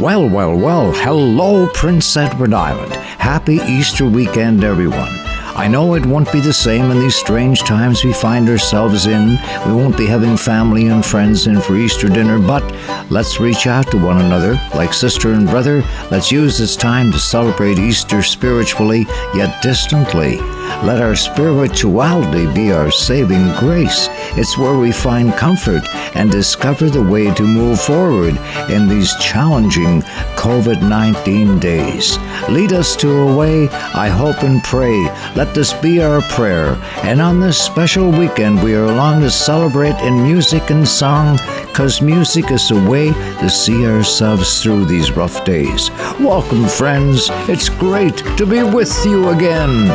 [0.00, 2.92] Well, well, well, hello, Prince Edward Island.
[2.94, 5.12] Happy Easter weekend, everyone.
[5.56, 9.38] I know it won't be the same in these strange times we find ourselves in.
[9.64, 12.64] We won't be having family and friends in for Easter dinner, but
[13.08, 15.84] let's reach out to one another like sister and brother.
[16.10, 20.40] Let's use this time to celebrate Easter spiritually yet distantly.
[20.84, 24.08] Let our spirituality be our saving grace.
[24.36, 25.82] It's where we find comfort
[26.14, 28.36] and discover the way to move forward
[28.68, 30.02] in these challenging
[30.36, 32.18] COVID 19 days.
[32.48, 34.98] Lead us to a way, I hope and pray.
[35.34, 36.76] Let this be our prayer.
[37.02, 41.38] And on this special weekend, we are along to celebrate in music and song,
[41.74, 43.08] because music is a way
[43.40, 45.90] to see ourselves through these rough days.
[46.20, 47.26] Welcome, friends.
[47.48, 49.90] It's great to be with you again.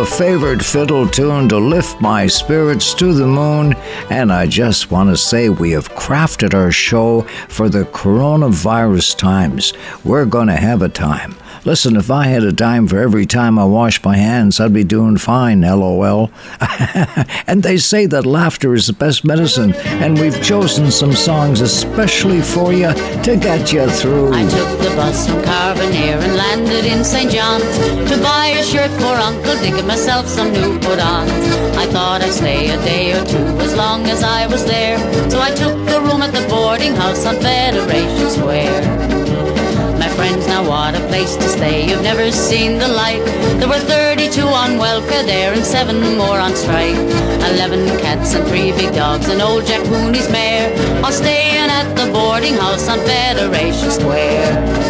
[0.00, 3.74] A favorite fiddle tune to lift my spirits to the moon.
[4.08, 9.74] And I just want to say we have crafted our show for the coronavirus times.
[10.02, 11.36] We're going to have a time.
[11.66, 14.82] Listen, if I had a dime for every time I wash my hands, I'd be
[14.82, 16.30] doing fine, lol.
[17.46, 22.40] and they say that laughter is the best medicine, and we've chosen some songs especially
[22.40, 24.32] for you to get you through.
[24.32, 27.30] I took the bus from Carbonear and landed in St.
[27.30, 27.64] John's
[28.10, 31.30] to buy a shirt for Uncle Dick and myself some new put-ons.
[31.76, 34.96] I thought I'd stay a day or two as long as I was there,
[35.28, 39.19] so I took a room at the boarding house on Federation Square
[40.20, 41.88] friends, now what a place to stay.
[41.88, 43.24] You've never seen the like.
[43.58, 47.00] There were 32 on welfare there and seven more on strike.
[47.50, 50.68] Eleven cats and three big dogs and old Jack Mooney's mare.
[51.02, 54.89] All staying at the boarding house on Federation Square.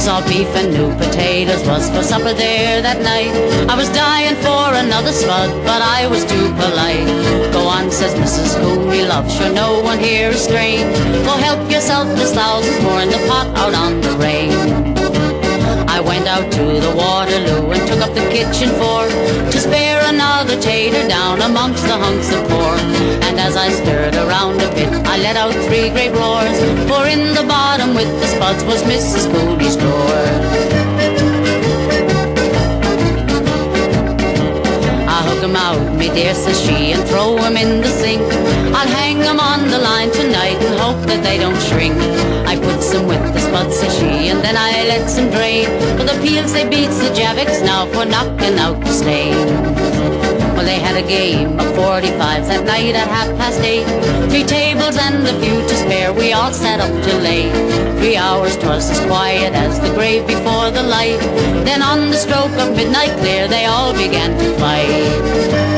[0.00, 3.36] Salt beef and new potatoes was for supper there that night.
[3.68, 7.06] I was dying for another spud, but I was too polite.
[7.52, 8.58] Go on, says Mrs.
[8.60, 10.90] Cooney, love, sure no one here is strange.
[11.26, 14.99] Go help yourself, there's thousands more in the pot out on the range.
[16.00, 20.58] I went out to the Waterloo and took up the kitchen floor to spare another
[20.58, 22.80] tater down amongst the hunks of pork.
[23.28, 26.56] And as I stirred around a bit, I let out three great roars,
[26.88, 29.30] for in the bottom with the spuds was Mrs.
[29.30, 30.79] Cooley's drawer.
[35.40, 38.22] Hook 'em out, me dear, says she, and throw 'em in the sink.
[38.74, 41.96] I'll hang 'em on the line tonight and hope that they don't shrink.
[42.46, 45.68] I put some with the spuds, says she, and then I let some drain.
[45.96, 49.89] For the peels they beats the Javex now for knocking out the stain.
[50.60, 53.86] Well, they had a game of 45s that night at half past eight.
[54.28, 57.50] Three tables and a few to spare, we all sat up till late.
[57.98, 61.18] Three hours, twas as quiet as the grave before the light.
[61.64, 65.69] Then on the stroke of midnight clear, they all began to fight.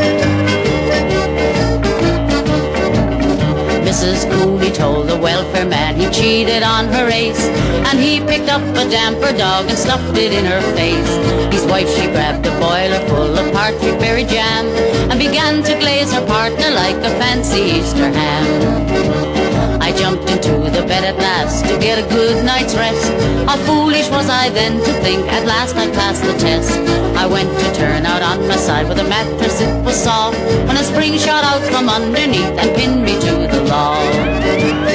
[3.93, 4.25] Mrs.
[4.33, 7.45] Cooley told the welfare man he cheated on her ace.
[7.89, 11.13] And he picked up a damper dog and stuffed it in her face.
[11.53, 14.65] His wife, she grabbed a boiler full of partridge berry jam
[15.11, 19.83] and began to glaze her partner like a fancy Easter ham.
[19.83, 20.52] I jumped into
[21.83, 23.11] get a good night's rest.
[23.49, 26.79] How foolish was I then to think at last I passed the test.
[27.17, 30.39] I went to turn out on my side with a mattress, it was soft.
[30.67, 34.92] When a spring shot out from underneath and pinned me to the log.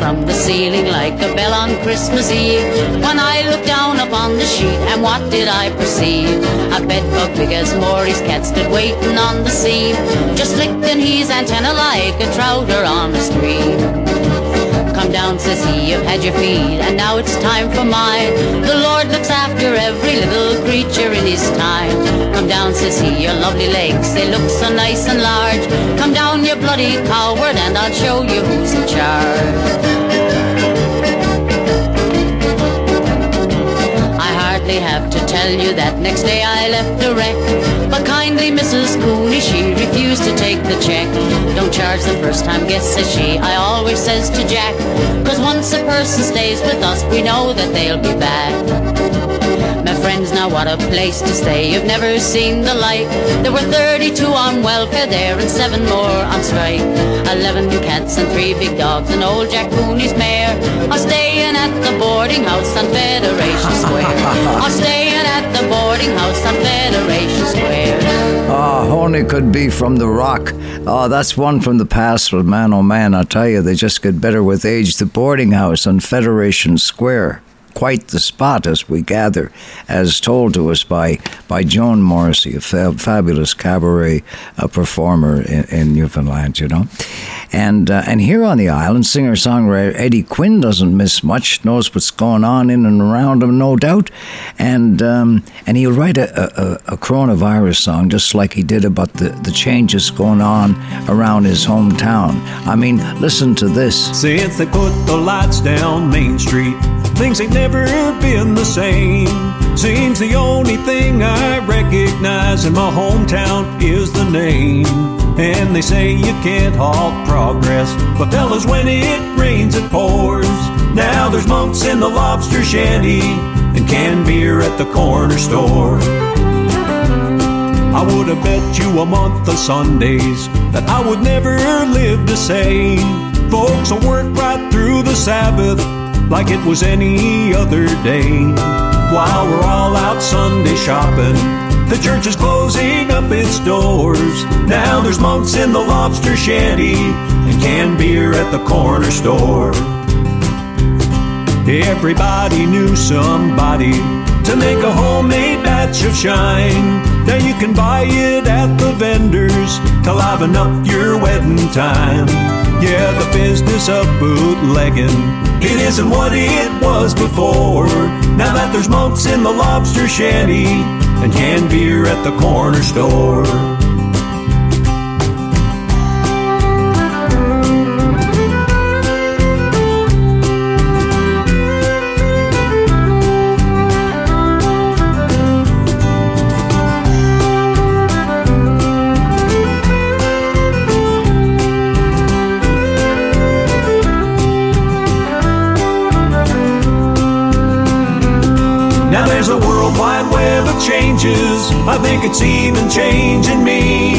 [0.00, 2.64] From the ceiling like a bell on Christmas Eve.
[3.04, 6.38] When I looked down upon the sheet, and what did I perceive?
[6.72, 9.94] A bedbug big as Maury's cat stood waiting on the seam,
[10.36, 13.99] just licking his antenna like a trouter on a stream.
[15.20, 18.32] Come down, says he, you've had your feed, and now it's time for mine.
[18.62, 21.92] The Lord looks after every little creature in his time.
[22.32, 25.60] Come down, says he, your lovely legs, they look so nice and large.
[26.00, 29.99] Come down, you bloody coward, and I'll show you who's in charge.
[34.70, 37.34] Hardly have to tell you that next day I left a wreck.
[37.90, 39.00] But kindly Mrs.
[39.02, 41.08] Cooney, she refused to take the check.
[41.56, 43.38] Don't charge the first time guest, says she.
[43.38, 44.76] I always says to Jack,
[45.26, 49.59] cause once a person stays with us, we know that they'll be back.
[50.40, 51.70] Now what a place to stay.
[51.70, 53.06] You've never seen the like.
[53.42, 56.80] There were 32 on welfare there and seven more on strike.
[57.36, 60.56] Eleven cats and three big dogs and old Jack Cooney's mare
[60.90, 64.06] are staying at the boarding house on Federation Square.
[64.64, 67.98] are staying at the boarding house on Federation Square.
[68.48, 70.54] Ah, oh, only could be from the rock.
[70.86, 74.00] Oh, that's one from the past, but man, oh man, I tell you, they just
[74.00, 74.96] get better with age.
[74.96, 77.42] The boarding house on Federation Square
[77.80, 79.50] quite the spot as we gather,
[79.88, 81.18] as told to us by,
[81.48, 84.22] by Joan Morrissey, a fabulous cabaret
[84.58, 86.84] uh, performer in, in, Newfoundland, you know.
[87.54, 91.94] And, uh, and here on the island, singer songwriter Eddie Quinn doesn't miss much, knows
[91.94, 94.10] what's going on in and around him, no doubt.
[94.58, 96.28] And, um, and he'll write a,
[96.60, 100.76] a, a, coronavirus song just like he did about the, the changes going on
[101.08, 102.42] around his hometown.
[102.66, 104.20] I mean, listen to this.
[104.20, 106.76] Since they put the lights down Main Street,
[107.16, 109.26] things ain't never been the same.
[109.76, 114.86] Seems the only thing I recognize in my hometown is the name.
[115.38, 120.46] And they say you can't halt progress, but fellas, when it rains, it pours.
[120.94, 125.98] Now there's monks in the lobster shanty and canned beer at the corner store.
[127.92, 131.56] I would have bet you a month of Sundays that I would never
[131.86, 133.32] live the same.
[133.50, 135.80] Folks will work right through the Sabbath
[136.30, 138.30] like it was any other day.
[139.12, 141.34] While we're all out Sunday shopping,
[141.88, 144.44] the church is closing up its doors.
[144.68, 149.72] Now there's monks in the lobster shanty and canned beer at the corner store.
[151.68, 153.92] Everybody knew somebody
[154.44, 157.02] to make a homemade batch of shine.
[157.26, 162.28] Now you can buy it at the vendors to liven up your wedding time.
[162.80, 167.86] Yeah, the business of bootlegging it isn't what it was before.
[168.36, 173.44] Now that there's monks in the lobster shanty and canned beer at the corner store.
[201.90, 204.14] I think it's even changing me.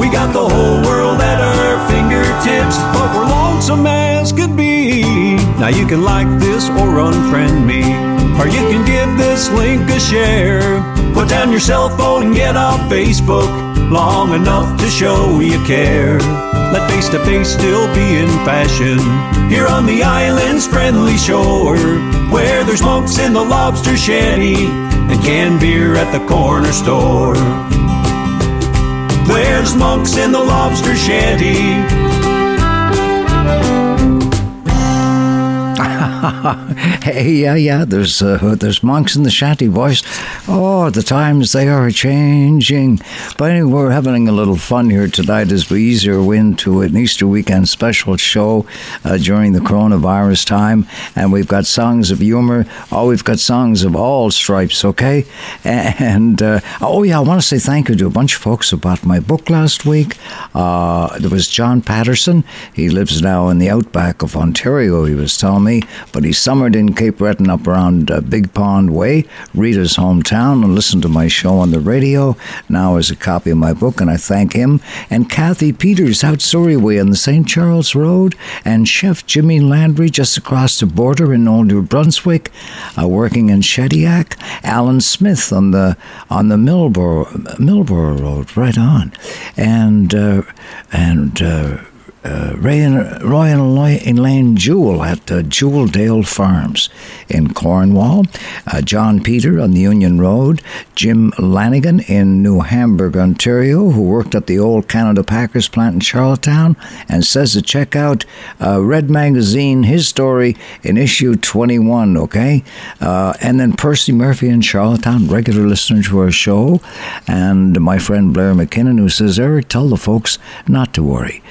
[0.00, 5.36] We got the whole world at our fingertips, but we're lonesome as could be.
[5.60, 7.84] Now you can like this or unfriend me,
[8.40, 10.80] or you can give this link a share.
[11.12, 13.52] Put down your cell phone and get off Facebook
[13.90, 16.18] long enough to show you care.
[16.72, 18.98] Let face to face still be in fashion
[19.50, 21.76] here on the island's friendly shore,
[22.32, 24.70] where there's monks in the lobster shanty
[25.10, 27.34] and canned beer at the corner store.
[29.26, 32.00] There's monks in the lobster shanty
[37.02, 37.84] hey, yeah, yeah.
[37.86, 40.02] There's uh, there's monks in the shanty, boys.
[40.46, 43.00] Oh, the times they are changing.
[43.38, 46.82] But anyway, we're having a little fun here tonight as we ease our way into
[46.82, 48.66] an Easter weekend special show
[49.02, 50.86] uh, during the coronavirus time,
[51.16, 52.66] and we've got songs of humor.
[52.92, 54.84] Oh, we've got songs of all stripes.
[54.84, 55.24] Okay,
[55.64, 58.68] and uh, oh yeah, I want to say thank you to a bunch of folks
[58.68, 60.18] who bought my book last week.
[60.54, 62.44] Uh, there was John Patterson.
[62.74, 65.04] He lives now in the outback of Ontario.
[65.06, 68.94] He was telling me but he summered in Cape Breton up around uh, Big Pond
[68.94, 69.24] Way,
[69.54, 72.36] Rita's hometown, and listened to my show on the radio.
[72.68, 74.80] Now as a copy of my book, and I thank him.
[75.08, 77.46] And Kathy Peters out Surrey Way on the St.
[77.46, 82.50] Charles Road, and Chef Jimmy Landry just across the border in Old New Brunswick,
[83.00, 84.38] uh, working in Shediac.
[84.64, 85.96] Alan Smith on the
[86.28, 87.26] on the Millboro
[87.58, 89.12] Millboro Road, right on,
[89.56, 90.42] and uh,
[90.92, 91.78] and uh,
[92.24, 96.90] uh, Ray and, Roy and Jewell at uh, Jewelldale Farms
[97.28, 98.26] in Cornwall,
[98.66, 100.62] uh, John Peter on the Union Road,
[100.94, 106.00] Jim Lanigan in New Hamburg, Ontario, who worked at the old Canada Packers plant in
[106.00, 106.76] Charlottetown
[107.08, 108.24] and says to check out
[108.60, 112.62] uh, Red Magazine, his story in issue 21, okay?
[113.00, 116.80] Uh, and then Percy Murphy in Charlottetown, regular listener to our show,
[117.26, 121.42] and my friend Blair McKinnon, who says, Eric, tell the folks not to worry.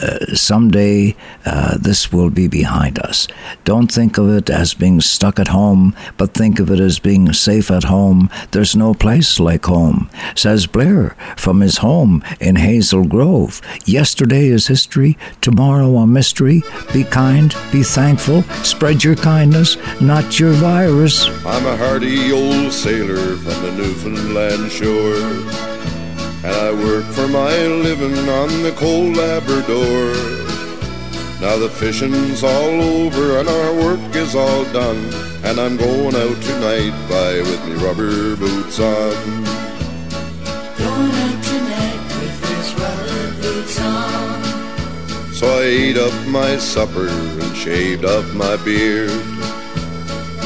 [0.00, 3.26] Uh, someday uh, this will be behind us.
[3.64, 7.32] Don't think of it as being stuck at home, but think of it as being
[7.32, 8.30] safe at home.
[8.52, 13.60] There's no place like home, says Blair from his home in Hazel Grove.
[13.86, 16.62] Yesterday is history, tomorrow a mystery.
[16.92, 21.26] Be kind, be thankful, spread your kindness, not your virus.
[21.44, 25.77] I'm a hardy old sailor from the Newfoundland shore.
[26.44, 30.14] And I work for my living on the cold Labrador.
[31.40, 35.12] Now the fishing's all over and our work is all done.
[35.42, 39.44] And I'm going out tonight by with me rubber boots on.
[40.78, 45.32] Going out tonight with his rubber boots on.
[45.32, 49.10] So I ate up my supper and shaved off my beard.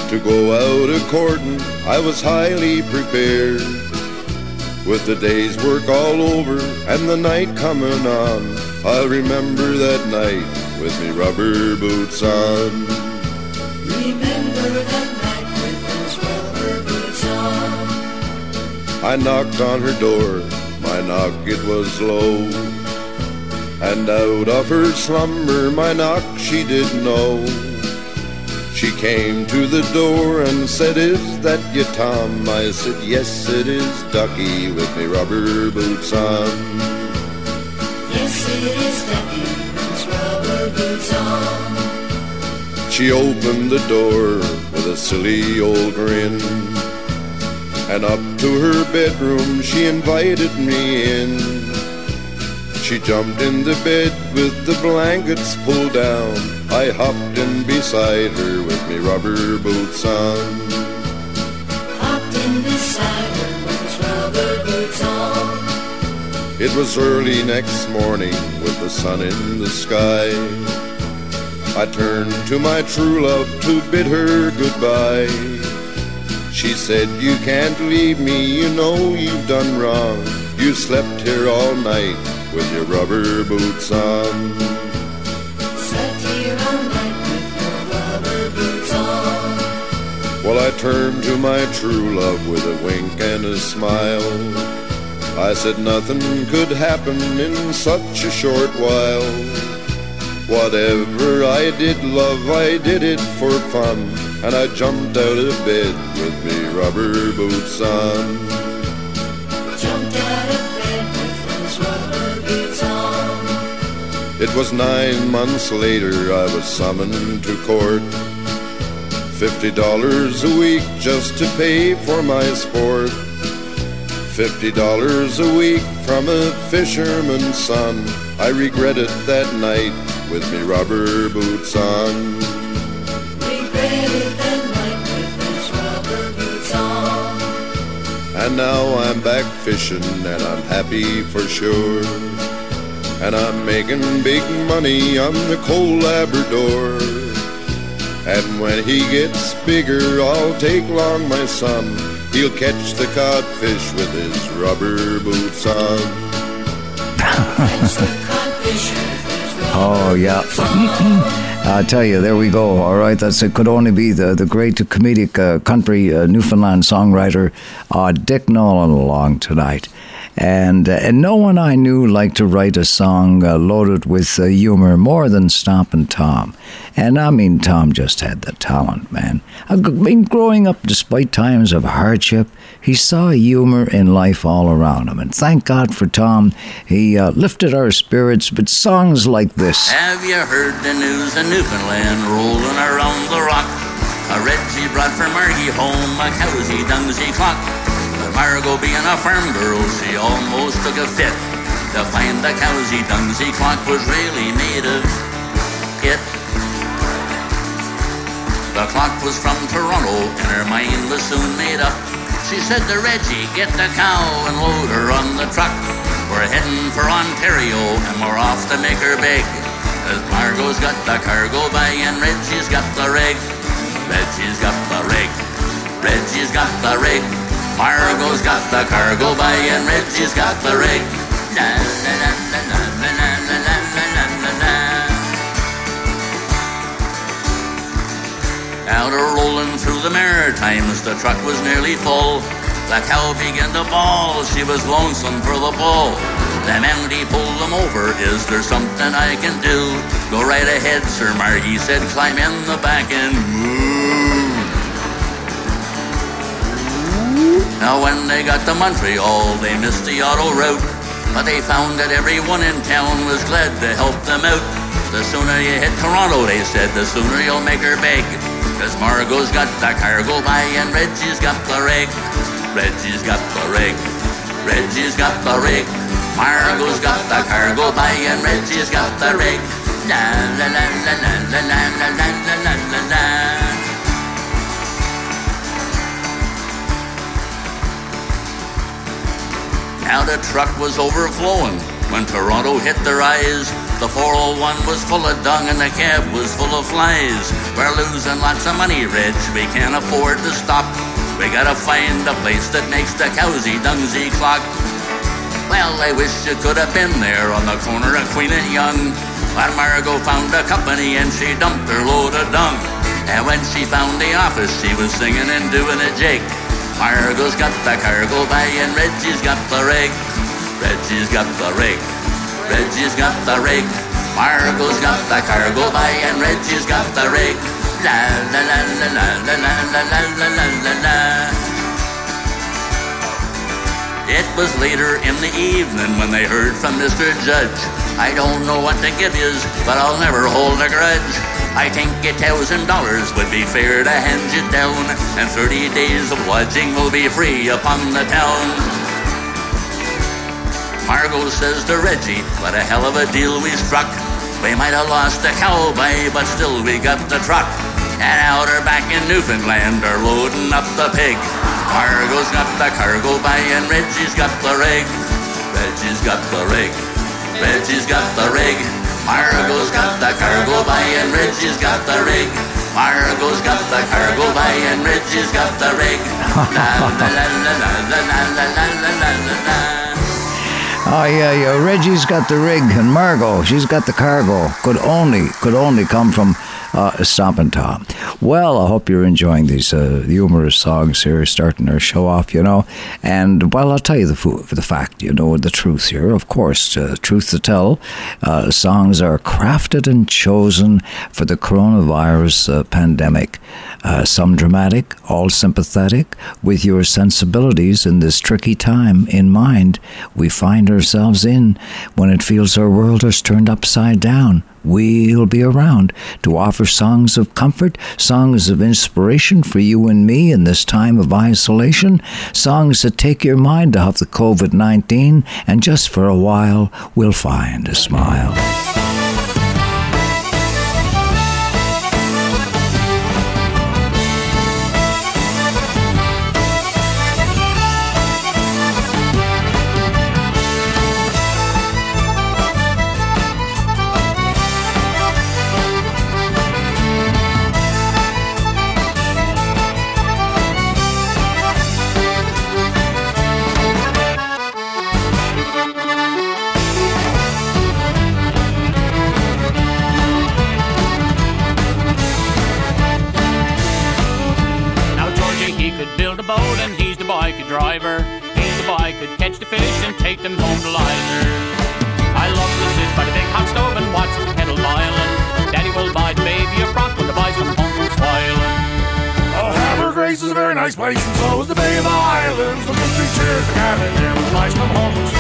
[0.09, 3.82] To go out a courting, I was highly prepared.
[4.87, 6.59] With the day's work all over
[6.91, 12.87] and the night coming on, I'll remember that night with me rubber boots on.
[13.87, 19.05] Remember that night with his rubber boots on.
[19.05, 20.43] I knocked on her door,
[20.81, 22.39] my knock it was low.
[23.81, 27.72] And out of her slumber, my knock she did know.
[28.75, 32.49] She came to the door and said, Is that you, Tom?
[32.49, 36.49] I said, Yes, it is Ducky with me rubber boots on.
[38.11, 39.41] Yes, it is Ducky
[39.77, 42.91] with rubber boots on.
[42.91, 44.39] She opened the door
[44.73, 46.41] with a silly old grin.
[47.91, 51.62] And up to her bedroom she invited me in.
[52.83, 56.35] She jumped in the bed with the blankets pulled down.
[56.69, 60.37] I hopped in beside her with me rubber boots on.
[62.03, 66.61] Hopped in beside her with rubber boots on.
[66.61, 68.35] It was early next morning
[68.65, 70.31] with the sun in the sky.
[71.81, 75.29] I turned to my true love to bid her goodbye.
[76.51, 80.19] She said, You can't leave me, you know you've done wrong.
[80.59, 84.59] You slept here all night with your rubber boots on.
[85.77, 90.45] Slept here all night with your rubber boots on.
[90.45, 94.23] Well, I turned to my true love with a wink and a smile.
[95.39, 99.33] I said nothing could happen in such a short while.
[100.47, 103.99] Whatever I did, love, I did it for fun.
[104.45, 108.62] And I jumped out of bed with me rubber boots on.
[114.43, 118.03] It was nine months later I was summoned to court.
[119.39, 123.11] Fifty dollars a week just to pay for my sport.
[124.35, 128.05] Fifty dollars a week from a fisherman's son.
[128.41, 129.95] I regretted that night
[130.29, 132.41] with me rubber boots on.
[133.47, 135.01] Regretted that night
[135.39, 138.43] with rubber boots on.
[138.43, 142.32] And now I'm back fishing and I'm happy for sure.
[143.23, 146.99] And I'm making big money on the cold Labrador.
[148.27, 151.85] And when he gets bigger, I'll take along my son.
[152.33, 155.99] He'll catch the codfish with his rubber boots on.
[159.75, 160.43] Oh, yeah.
[161.65, 162.83] I tell you, there we go.
[162.83, 163.55] All right, that's it.
[163.55, 167.53] Could only be the, the great comedic uh, country uh, Newfoundland songwriter
[167.91, 169.89] uh, Dick Nolan along tonight.
[170.37, 174.39] And, uh, and no one I knew liked to write a song uh, loaded with
[174.39, 176.57] uh, humor more than Stompin' Tom.
[176.97, 179.43] And I mean, Tom just had the talent, man.
[179.69, 182.49] I mean, growing up despite times of hardship,
[182.81, 185.19] he saw humor in life all around him.
[185.19, 186.53] And thank God for Tom,
[186.87, 189.91] he uh, lifted our spirits with songs like this.
[189.91, 193.69] Have you heard the news of Newfoundland rolling around the rock?
[194.33, 197.82] A Reggie brought from Margie home a cowsy dungsy clock.
[198.35, 201.33] Margo being a farm girl, she almost took a fit
[201.93, 205.05] to find the cowsy dungsy clock was really made of
[206.01, 206.17] it.
[208.73, 211.93] The clock was from Toronto and her mind was soon made up.
[212.49, 215.73] She said to Reggie, get the cow and load her on the truck.
[216.33, 219.45] We're heading for Ontario and we're off to make her big.
[220.09, 223.37] Cause Margo's got the cargo by and Reggie's got the rig.
[224.09, 225.29] Reggie's got the rig.
[226.01, 227.42] Reggie's got the rig.
[227.77, 231.03] Margo's got the cargo by and Reggie's got the rig.
[231.55, 232.33] Na, na.
[238.93, 242.41] Out rolling through the Maritimes, the truck was nearly full.
[242.93, 246.13] The cow began to bawl, she was lonesome for the bull.
[246.69, 248.13] The Mountie pulled him over.
[248.21, 249.99] Is there something I can do?
[250.31, 252.03] Go right ahead, Sir Margie said.
[252.11, 254.32] Climb in the back and move.
[257.83, 260.79] Now when they got to Montreal, they missed the auto route.
[261.35, 264.63] But they found that everyone in town was glad to help them out.
[265.11, 268.23] The sooner you hit Toronto, they said, the sooner you'll make her beg.
[268.79, 272.07] Cause Margo's got the cargo by and Reggie's got the rig.
[272.71, 273.99] Reggie's got the rig.
[274.63, 275.83] Reggie's got the rig.
[276.39, 279.59] Margo's got the cargo by and Reggie's got the rig.
[280.07, 280.23] La
[280.55, 283.92] la la la la la la la la la la
[290.03, 291.79] Now the truck was overflowing
[292.11, 293.71] when Toronto hit their eyes.
[294.03, 297.49] The 401 was full of dung and the cab was full of flies.
[297.79, 299.35] We're losing lots of money, Reg.
[299.55, 300.85] We can't afford to stop.
[301.39, 304.61] We gotta find a place that makes the cowsy dungsy clock.
[305.71, 309.17] Well, I wish you could have been there on the corner of Queen and Yonge.
[309.57, 312.77] When Margo found a company and she dumped her load of dung.
[313.33, 316.43] And when she found the office, she was singing and doing a jig.
[317.03, 320.15] Margo's got the cargo by and Reggie's got the rig.
[320.79, 321.99] Reggie's got the rig.
[322.71, 323.83] Reggie's got the rig.
[324.39, 327.59] Margo's got the cargo by and Reggie's got the rig.
[328.07, 328.23] La
[328.55, 331.19] la la la la la la la la la la la.
[334.31, 337.35] It was later in the evening when they heard from Mr.
[337.43, 337.83] Judge.
[338.15, 341.52] I don't know what to give yous, but I'll never hold a grudge.
[341.73, 345.09] I think a thousand dollars would be fair to hand you down,
[345.41, 348.65] and thirty days of lodging will be free upon the town.
[351.09, 354.07] Margo says to Reggie, what a hell of a deal we struck.
[354.63, 357.67] We might have lost the cowboy, but still we got the truck.
[358.23, 361.41] And out her back in Newfoundland are loading up the pig.
[361.91, 365.05] Margo's got the cargo by and Reggie's got the rig.
[365.75, 366.93] Reggie's got the rig.
[367.59, 369.02] Reggie's got the rig.
[369.27, 372.49] Margo's got the cargo by and Richie's got the rig.
[372.95, 376.21] Margo's got the cargo by and Richie's got the rig.
[381.05, 381.85] Oh yeah, yeah.
[381.85, 384.69] Reggie's got the rig, and Margo, she's got the cargo.
[384.83, 386.55] Could only, could only come from
[386.93, 388.07] uh, Stompin' Tom.
[388.41, 392.55] Well, I hope you're enjoying these uh, humorous songs here, starting our show off.
[392.55, 392.87] You know,
[393.23, 395.23] and well, I'll tell you the the fact.
[395.23, 398.01] You know, the truth here, of course, uh, truth to tell.
[398.43, 401.01] Uh, songs are crafted and chosen
[401.33, 403.59] for the coronavirus uh, pandemic.
[404.05, 410.01] Uh, some dramatic, all sympathetic, with your sensibilities in this tricky time in mind
[410.35, 411.79] we find ourselves in
[412.15, 414.63] when it feels our world is turned upside down.
[414.85, 420.53] We'll be around to offer songs of comfort, songs of inspiration for you and me
[420.53, 422.21] in this time of isolation,
[422.53, 427.33] songs that take your mind off the COVID 19, and just for a while, we'll
[427.33, 429.02] find a smile.
[480.93, 482.85] space and so is the Bay of Islands.
[482.85, 485.32] The mystery shares the cabin and the lights come home.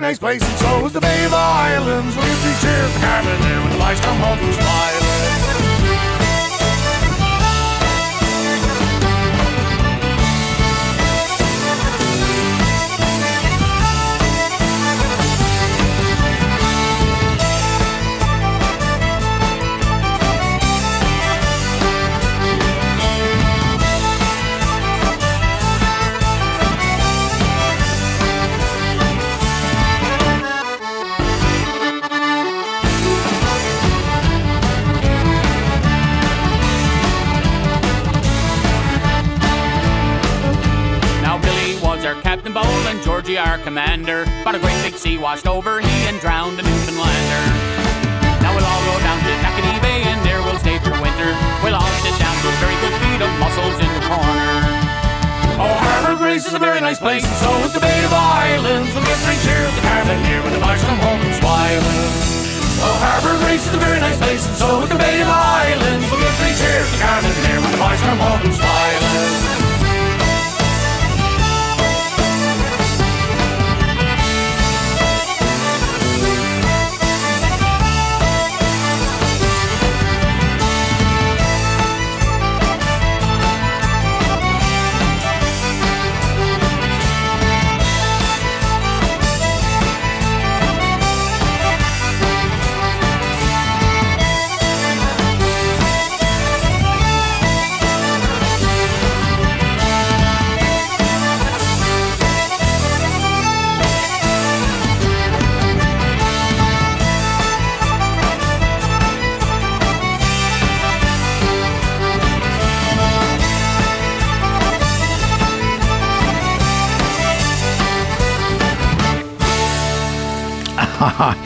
[0.00, 2.14] Very nice place, and so is the Bay of Islands.
[2.14, 5.07] Country cheers the cabin there when the boys come home from smiling.
[44.08, 44.24] Our.
[44.44, 47.42] But a great big sea washed over he and drowned the Newfoundlander.
[48.40, 51.30] Now we'll all go down to Nackety Bay and there we'll stay through winter.
[51.60, 54.52] We'll all sit down to a very good feed of mussels in the corner.
[55.58, 58.12] Oh, Harbour oh, Grace is a very nice place, and so is the Bay of
[58.14, 58.94] Islands.
[58.94, 62.08] We'll give three cheers to Carmen here when the boys come home from smiling.
[62.78, 66.06] Oh, Harbour Grace is a very nice place, and so is the Bay of Islands.
[66.06, 69.77] We'll give three cheers to Carmen here when the boys come home from smiling.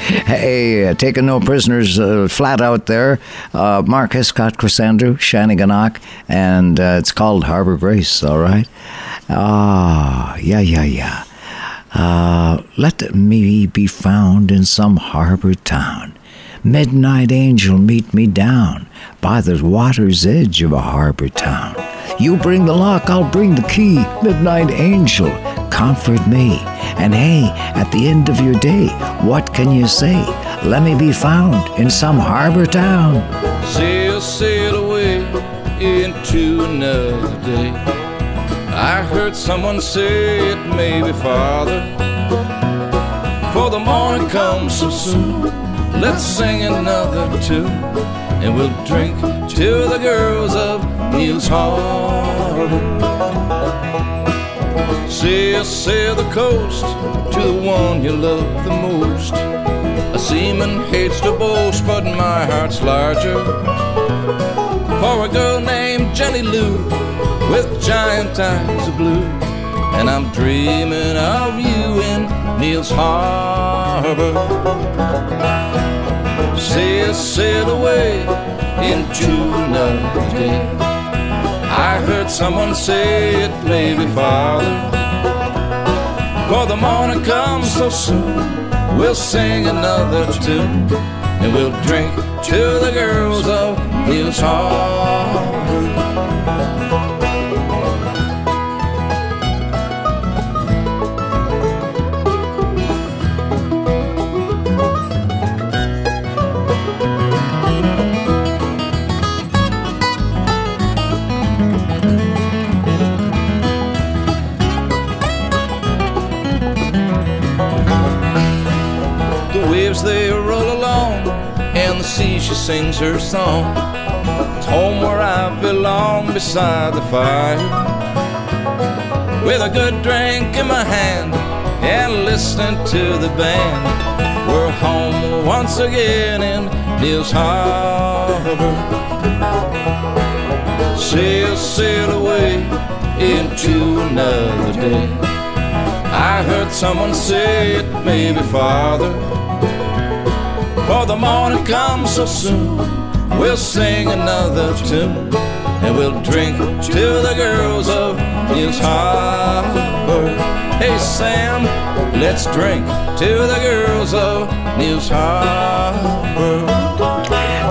[0.02, 3.20] Hey, uh, taking no prisoners uh, flat out there.
[3.54, 8.68] Uh, Mark Hiscock, Chrysandru, Shanneyganock, and uh, it's called Harbor Grace, all right?
[9.28, 11.24] Ah, yeah, yeah, yeah.
[11.94, 16.16] Uh, let me be found in some harbor town.
[16.64, 18.88] Midnight angel, meet me down
[19.20, 21.76] by the water's edge of a harbor town.
[22.18, 24.04] You bring the lock, I'll bring the key.
[24.22, 25.28] Midnight angel,
[25.72, 26.58] comfort me.
[27.02, 28.88] And hey, at the end of your day,
[29.22, 30.22] what can you say?
[30.62, 33.14] Let me be found in some harbor town.
[33.64, 35.16] Sail, sail away
[35.80, 37.70] into another day.
[38.74, 41.80] I heard someone say it may be farther.
[43.52, 45.42] For the morning comes so soon.
[46.00, 47.66] Let's sing another tune,
[48.42, 49.18] and we'll drink
[49.56, 53.11] to the girls of Neil's Harbor.
[55.22, 56.82] Sail, sail the coast
[57.32, 59.32] to the one you love the most.
[59.32, 63.38] A seaman hates to boast, but my heart's larger.
[65.00, 66.76] For a girl named Jenny Lou
[67.52, 69.22] with giant eyes of blue.
[69.94, 72.22] And I'm dreaming of you in
[72.58, 74.34] Neil's Harbor.
[76.58, 78.22] Sail, sail away
[78.92, 79.30] into
[79.66, 80.58] another day.
[81.88, 85.01] I heard someone say it may be farther.
[86.52, 88.36] For the morning comes so soon,
[88.98, 90.86] we'll sing another tune.
[91.40, 95.81] And we'll drink to the girls of Neil's Harbor.
[122.52, 123.64] She sings her song.
[124.58, 127.56] It's home where I belong beside the fire.
[129.46, 131.32] With a good drink in my hand
[131.82, 134.48] and listening to the band.
[134.50, 136.66] We're home once again in
[137.00, 138.74] Neil's Harbor.
[140.98, 142.56] Sail, sail away
[143.18, 145.06] into another day.
[146.30, 149.41] I heard someone say it may be farther.
[150.92, 152.76] For the morning comes so soon,
[153.38, 155.34] we'll sing another tune.
[155.84, 158.18] And we'll drink to the girls of
[158.50, 160.28] Neil's Harbor.
[160.76, 161.64] Hey Sam,
[162.20, 162.84] let's drink
[163.20, 166.66] to the girls of Neil's Harbor.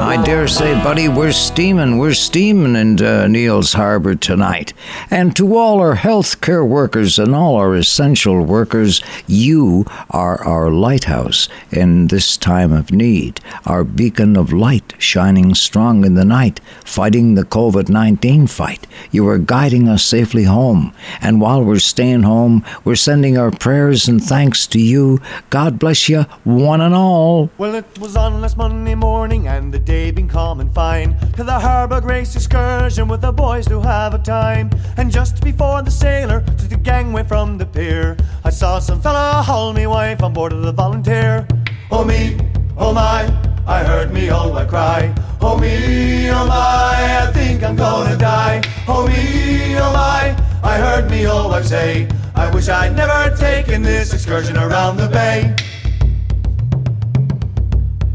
[0.03, 1.99] I dare say, buddy, we're steaming.
[1.99, 4.70] We're steaming in uh, Neil's Harbor tonight.
[5.13, 11.49] And to all our healthcare workers and all our essential workers, you are our lighthouse
[11.69, 17.35] in this time of need, our beacon of light shining strong in the night, fighting
[17.35, 18.87] the COVID 19 fight.
[19.11, 20.93] You are guiding us safely home.
[21.19, 25.19] And while we're staying home, we're sending our prayers and thanks to you.
[25.49, 27.49] God bless you, one and all.
[27.57, 31.17] Well, it was on last Monday morning, and the day been calm and fine.
[31.33, 34.69] To the Harbour Grace excursion with the boys to have a time.
[35.01, 39.41] And just before the sailor took the gangway from the pier, I saw some fella
[39.41, 41.47] haul me wife on board of the Volunteer.
[41.89, 42.37] Oh me,
[42.77, 43.23] oh my,
[43.65, 45.11] I heard me old wife cry.
[45.41, 48.61] Oh me, oh my, I think I'm gonna die.
[48.87, 52.07] Oh me, oh my, I heard me old wife say.
[52.35, 55.55] I wish I'd never taken this excursion around the bay.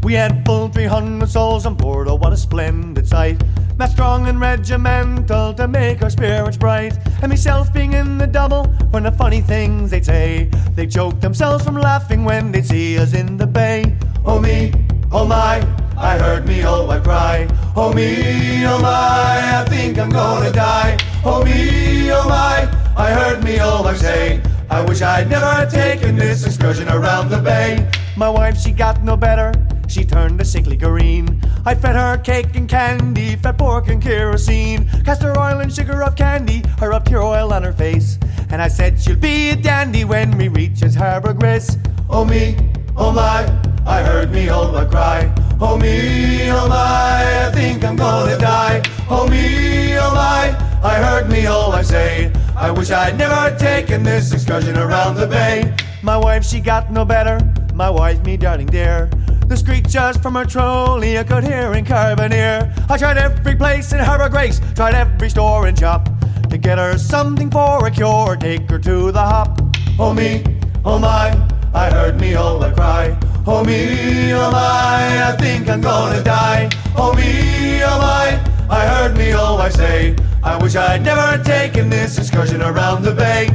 [0.03, 3.43] We had full 300 souls on board, oh what a splendid sight.
[3.77, 6.97] Met strong and regimental to make our spirits bright.
[7.21, 10.49] And myself being in the double when the funny things they'd say.
[10.73, 13.95] They choked themselves from laughing when they'd see us in the bay.
[14.25, 14.73] Oh me,
[15.11, 15.61] oh my,
[15.95, 17.47] I heard me old wife cry.
[17.75, 20.97] Oh me, oh my, I think I'm gonna die.
[21.23, 24.41] Oh me, oh my, I heard me old wife say.
[24.69, 27.89] I wish I'd never taken this excursion around the bay.
[28.17, 29.53] My wife, she got no better.
[29.87, 31.41] She turned a sickly green.
[31.65, 36.17] I fed her cake and candy, fed pork and kerosene, castor oil and sugar of
[36.17, 38.19] candy, her up pure oil on her face.
[38.49, 41.77] And I said she'll be a dandy when we reaches Harbour Grace.
[42.09, 42.57] Oh me,
[42.97, 43.45] oh my,
[43.85, 45.33] I heard me oh, old one cry.
[45.61, 48.83] Oh me, oh my, I think I'm gonna die.
[49.09, 52.33] Oh me, oh my, I heard me oh, old wife say.
[52.57, 55.75] I wish I'd never taken this excursion around the bay.
[56.01, 57.39] My wife, she got no better.
[57.75, 59.11] My wife, me darling dear.
[59.45, 62.73] The screeches from her trolley I could hear in Carbonear.
[62.89, 66.09] I tried every place in Harbour Grace, tried every store and shop
[66.49, 69.61] to get her something for a cure, take her to the hop.
[69.99, 70.43] Oh me,
[70.83, 71.39] oh my,
[71.75, 73.15] I heard me old a cry.
[73.45, 76.69] Oh me, oh my, I think I'm gonna die.
[76.97, 80.15] Oh me, oh my, I heard me old I say,
[80.47, 83.49] I wish I'd never taken this excursion around the bay.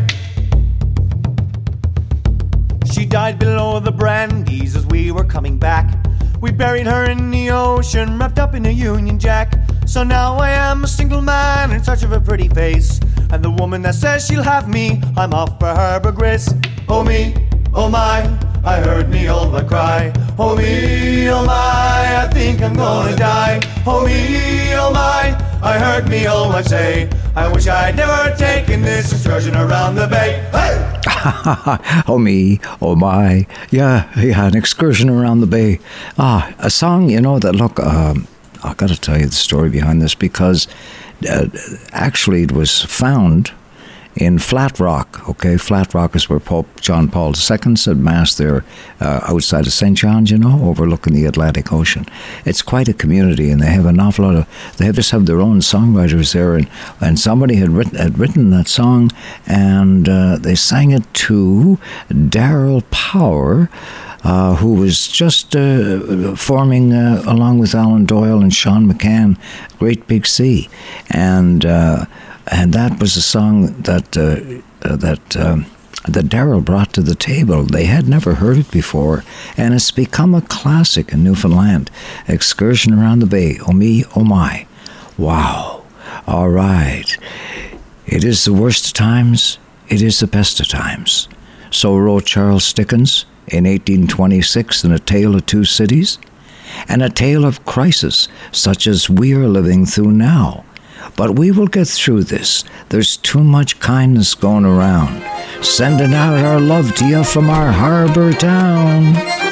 [2.92, 5.96] She died below the brandies as we were coming back.
[6.42, 9.54] We buried her in the ocean, wrapped up in a Union Jack.
[9.86, 13.00] So now I am a single man in search of a pretty face.
[13.30, 16.52] And the woman that says she'll have me, I'm off for Harbour Grace.
[16.90, 17.34] Oh me,
[17.74, 20.12] oh my, I heard me one cry.
[20.38, 23.60] Oh me, oh my, I think I'm gonna die.
[23.86, 29.12] Oh me, oh my, I heard me wife say, I wish I'd never taken this
[29.12, 30.48] excursion around the bay.
[30.52, 32.02] Hey!
[32.08, 35.80] oh me, oh my, yeah, yeah, an excursion around the bay.
[36.18, 37.54] Ah, a song, you know that.
[37.54, 38.26] Look, um,
[38.64, 40.68] I got to tell you the story behind this because
[41.28, 41.46] uh,
[41.92, 43.52] actually it was found
[44.16, 45.28] in Flat Rock.
[45.28, 48.64] Okay, Flat Rock is where Pope John Paul II said mass there,
[49.00, 49.96] uh, outside of St.
[49.96, 50.30] John's.
[50.30, 52.06] You know, overlooking the Atlantic Ocean.
[52.44, 54.76] It's quite a community, and they have an awful lot of.
[54.76, 56.68] They just have their own songwriters there, and
[57.00, 59.10] and somebody had written had written that song,
[59.46, 61.78] and uh, they sang it to
[62.28, 63.70] Darrell Power.
[64.24, 69.36] Uh, who was just uh, forming, uh, along with Alan Doyle and Sean McCann,
[69.80, 70.68] Great Big Sea,
[71.10, 72.04] and uh,
[72.46, 75.36] and that was a song that uh, uh, that.
[75.36, 75.66] Um,
[76.08, 77.62] that Darrell brought to the table.
[77.62, 79.22] They had never heard it before,
[79.56, 81.92] and it's become a classic in Newfoundland.
[82.26, 83.58] Excursion around the bay.
[83.68, 84.66] Oh me, oh my.
[85.16, 85.84] Wow.
[86.26, 87.16] All right.
[88.06, 91.28] It is the worst of times, it is the best of times.
[91.70, 96.18] So wrote Charles Dickens in 1826 in A Tale of Two Cities,
[96.88, 100.64] and a tale of crisis such as we are living through now.
[101.16, 102.64] But we will get through this.
[102.88, 105.22] There's too much kindness going around.
[105.64, 109.51] Sending out our love to you from our harbor town.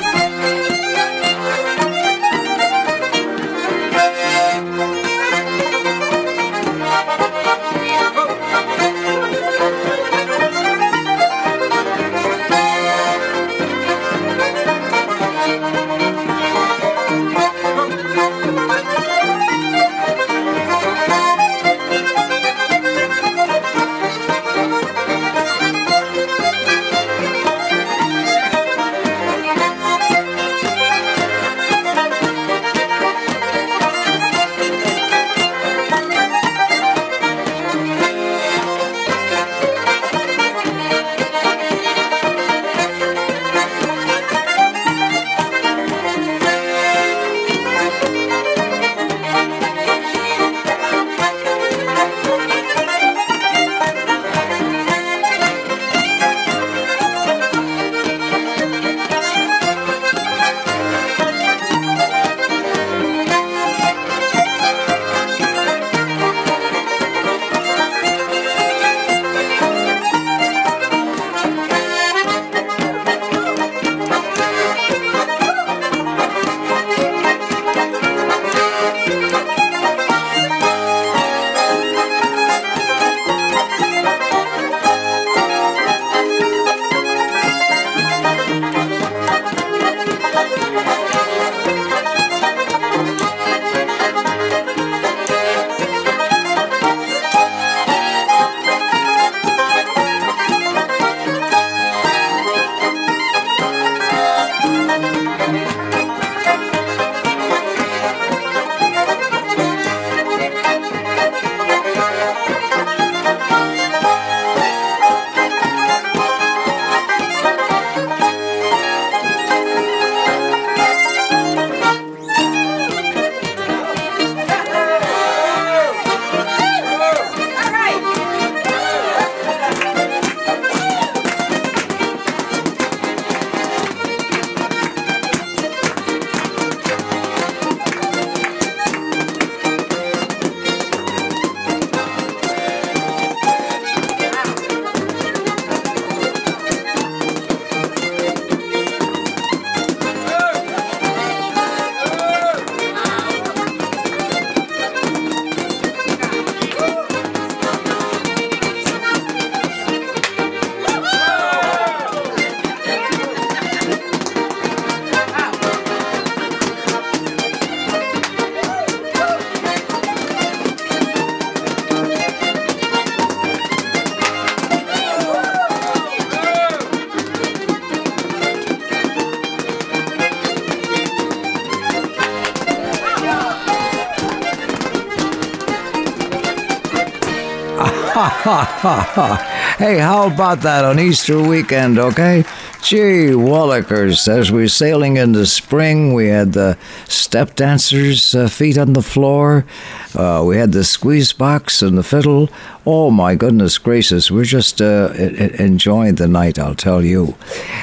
[189.77, 192.45] hey, how about that on Easter weekend, okay?
[192.81, 198.95] Gee, Wallikers, as we're sailing into spring, we had the step dancers' uh, feet on
[198.95, 199.67] the floor.
[200.15, 202.49] Uh, we had the squeeze box and the fiddle.
[202.87, 207.37] Oh, my goodness gracious, we're just uh, enjoying the night, I'll tell you.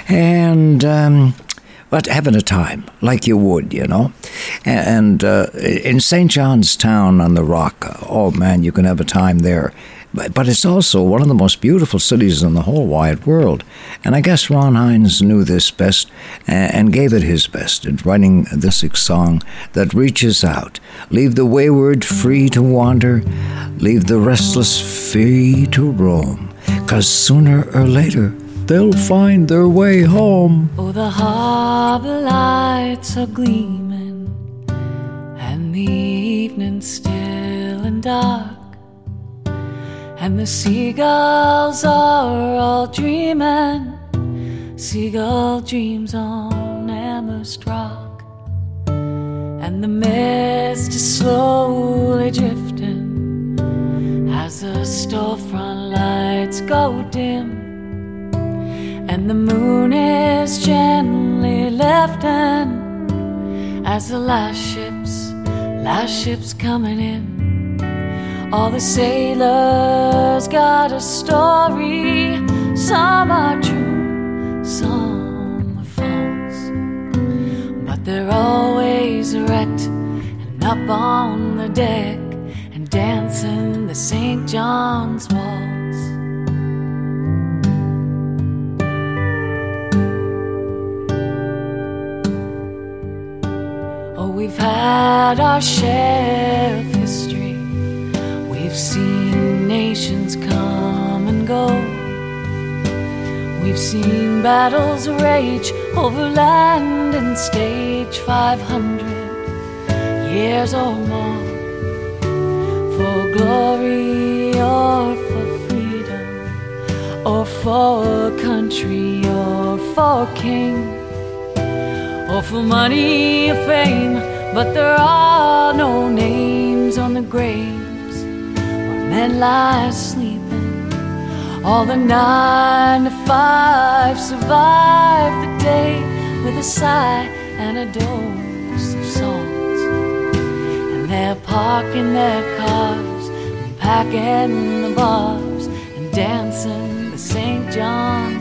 [0.07, 1.35] And, um,
[1.91, 4.13] but having a time like you would, you know.
[4.65, 6.31] And uh, in St.
[6.31, 9.71] John's Town on the Rock, oh man, you can have a time there.
[10.13, 13.63] But it's also one of the most beautiful cities in the whole wide world.
[14.03, 16.09] And I guess Ron Hynes knew this best
[16.47, 19.43] and gave it his best in writing this song
[19.73, 20.79] that reaches out.
[21.11, 23.21] Leave the wayward free to wander,
[23.77, 26.53] leave the restless free to roam.
[26.87, 28.29] Cause sooner or later,
[28.65, 30.69] they'll find their way home.
[30.77, 34.33] Oh, the harbor lights are gleaming,
[35.39, 38.56] and the evening still and dark.
[40.19, 43.93] And the seagulls are all dreaming,
[44.75, 48.23] seagull dreams on Amherst Rock.
[48.87, 53.59] And the mist is slowly drifting
[54.33, 58.31] as the storefront lights go dim.
[59.07, 62.73] And the moon is gently lifting
[63.85, 65.31] as the last ships,
[65.85, 67.36] last ships coming in.
[68.49, 72.37] All the sailors got a story.
[72.77, 76.71] Some are true, some are false.
[77.85, 82.19] But they're always erect and up on the deck
[82.71, 84.47] and dancing the St.
[84.47, 85.97] John's waltz.
[94.17, 97.36] Oh, we've had our share of history
[98.77, 101.67] seen nations come and go.
[103.63, 109.01] We've seen battles rage over land and stage 500
[110.31, 111.43] years or more.
[112.97, 116.27] For glory or for freedom,
[117.25, 120.75] or for country or for king,
[122.29, 124.13] or for money or fame,
[124.53, 127.76] but there are no names on the grave
[129.17, 130.93] men lie sleeping.
[131.65, 135.93] All the nine to five survive the day
[136.43, 137.25] with a sigh
[137.65, 139.79] and a dose of salt.
[140.93, 143.25] And they're parking their cars
[143.59, 145.65] and packing the bars
[145.95, 147.63] and dancing the St.
[147.75, 148.36] John's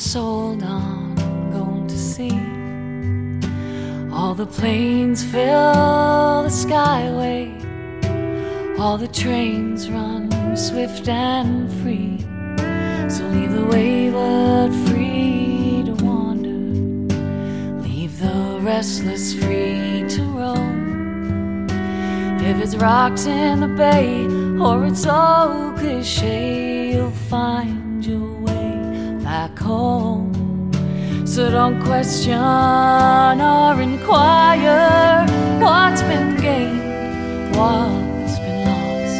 [0.00, 1.14] sold on
[1.52, 2.40] going to sea.
[4.10, 7.50] All the planes fill the skyway,
[8.78, 12.18] all the trains run swift and free.
[13.10, 16.60] So leave the wayward free to wander,
[17.82, 21.66] leave the restless free to roam.
[22.40, 24.24] If it's rocks in the bay,
[24.58, 27.79] or it's so cliche, you'll find
[29.30, 30.32] back home.
[31.24, 35.24] So don't question or inquire
[35.62, 39.18] what's been gained, what's been lost.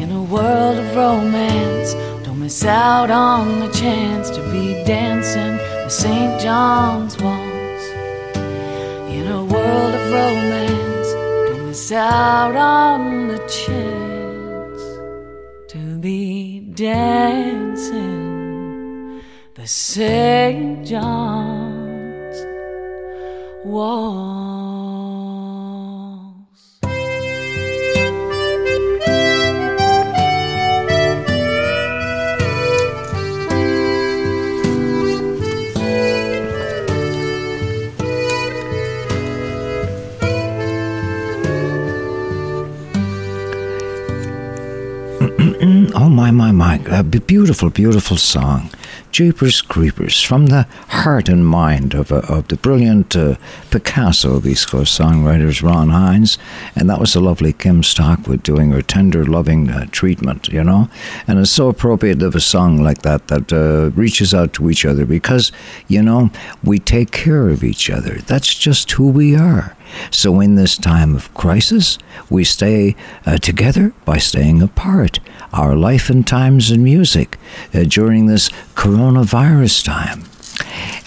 [0.00, 1.92] In a world of romance,
[2.24, 5.54] don't miss out on the chance to be dancing
[5.84, 6.40] the St.
[6.40, 7.84] John's waltz.
[9.16, 11.08] In a world of romance,
[11.48, 14.82] don't miss out on the chance
[15.72, 18.21] to be dancing
[19.62, 20.84] the St.
[20.84, 22.36] John's
[23.64, 24.02] waltz.
[45.94, 46.80] oh my, my, my.
[46.88, 48.68] A beautiful, beautiful song.
[49.12, 53.36] Jeepers Creepers, from the heart and mind of, uh, of the brilliant uh,
[53.70, 56.38] Picasso of East Coast songwriters, Ron Hynes,
[56.74, 60.88] And that was a lovely Kim Stockwood doing her tender, loving uh, treatment, you know?
[61.28, 64.86] And it's so appropriate of a song like that that uh, reaches out to each
[64.86, 65.52] other because,
[65.88, 66.30] you know,
[66.64, 68.14] we take care of each other.
[68.14, 69.76] That's just who we are.
[70.10, 71.98] So, in this time of crisis,
[72.30, 72.96] we stay
[73.26, 75.20] uh, together by staying apart.
[75.52, 77.38] Our life and times in music
[77.74, 80.24] uh, during this coronavirus time.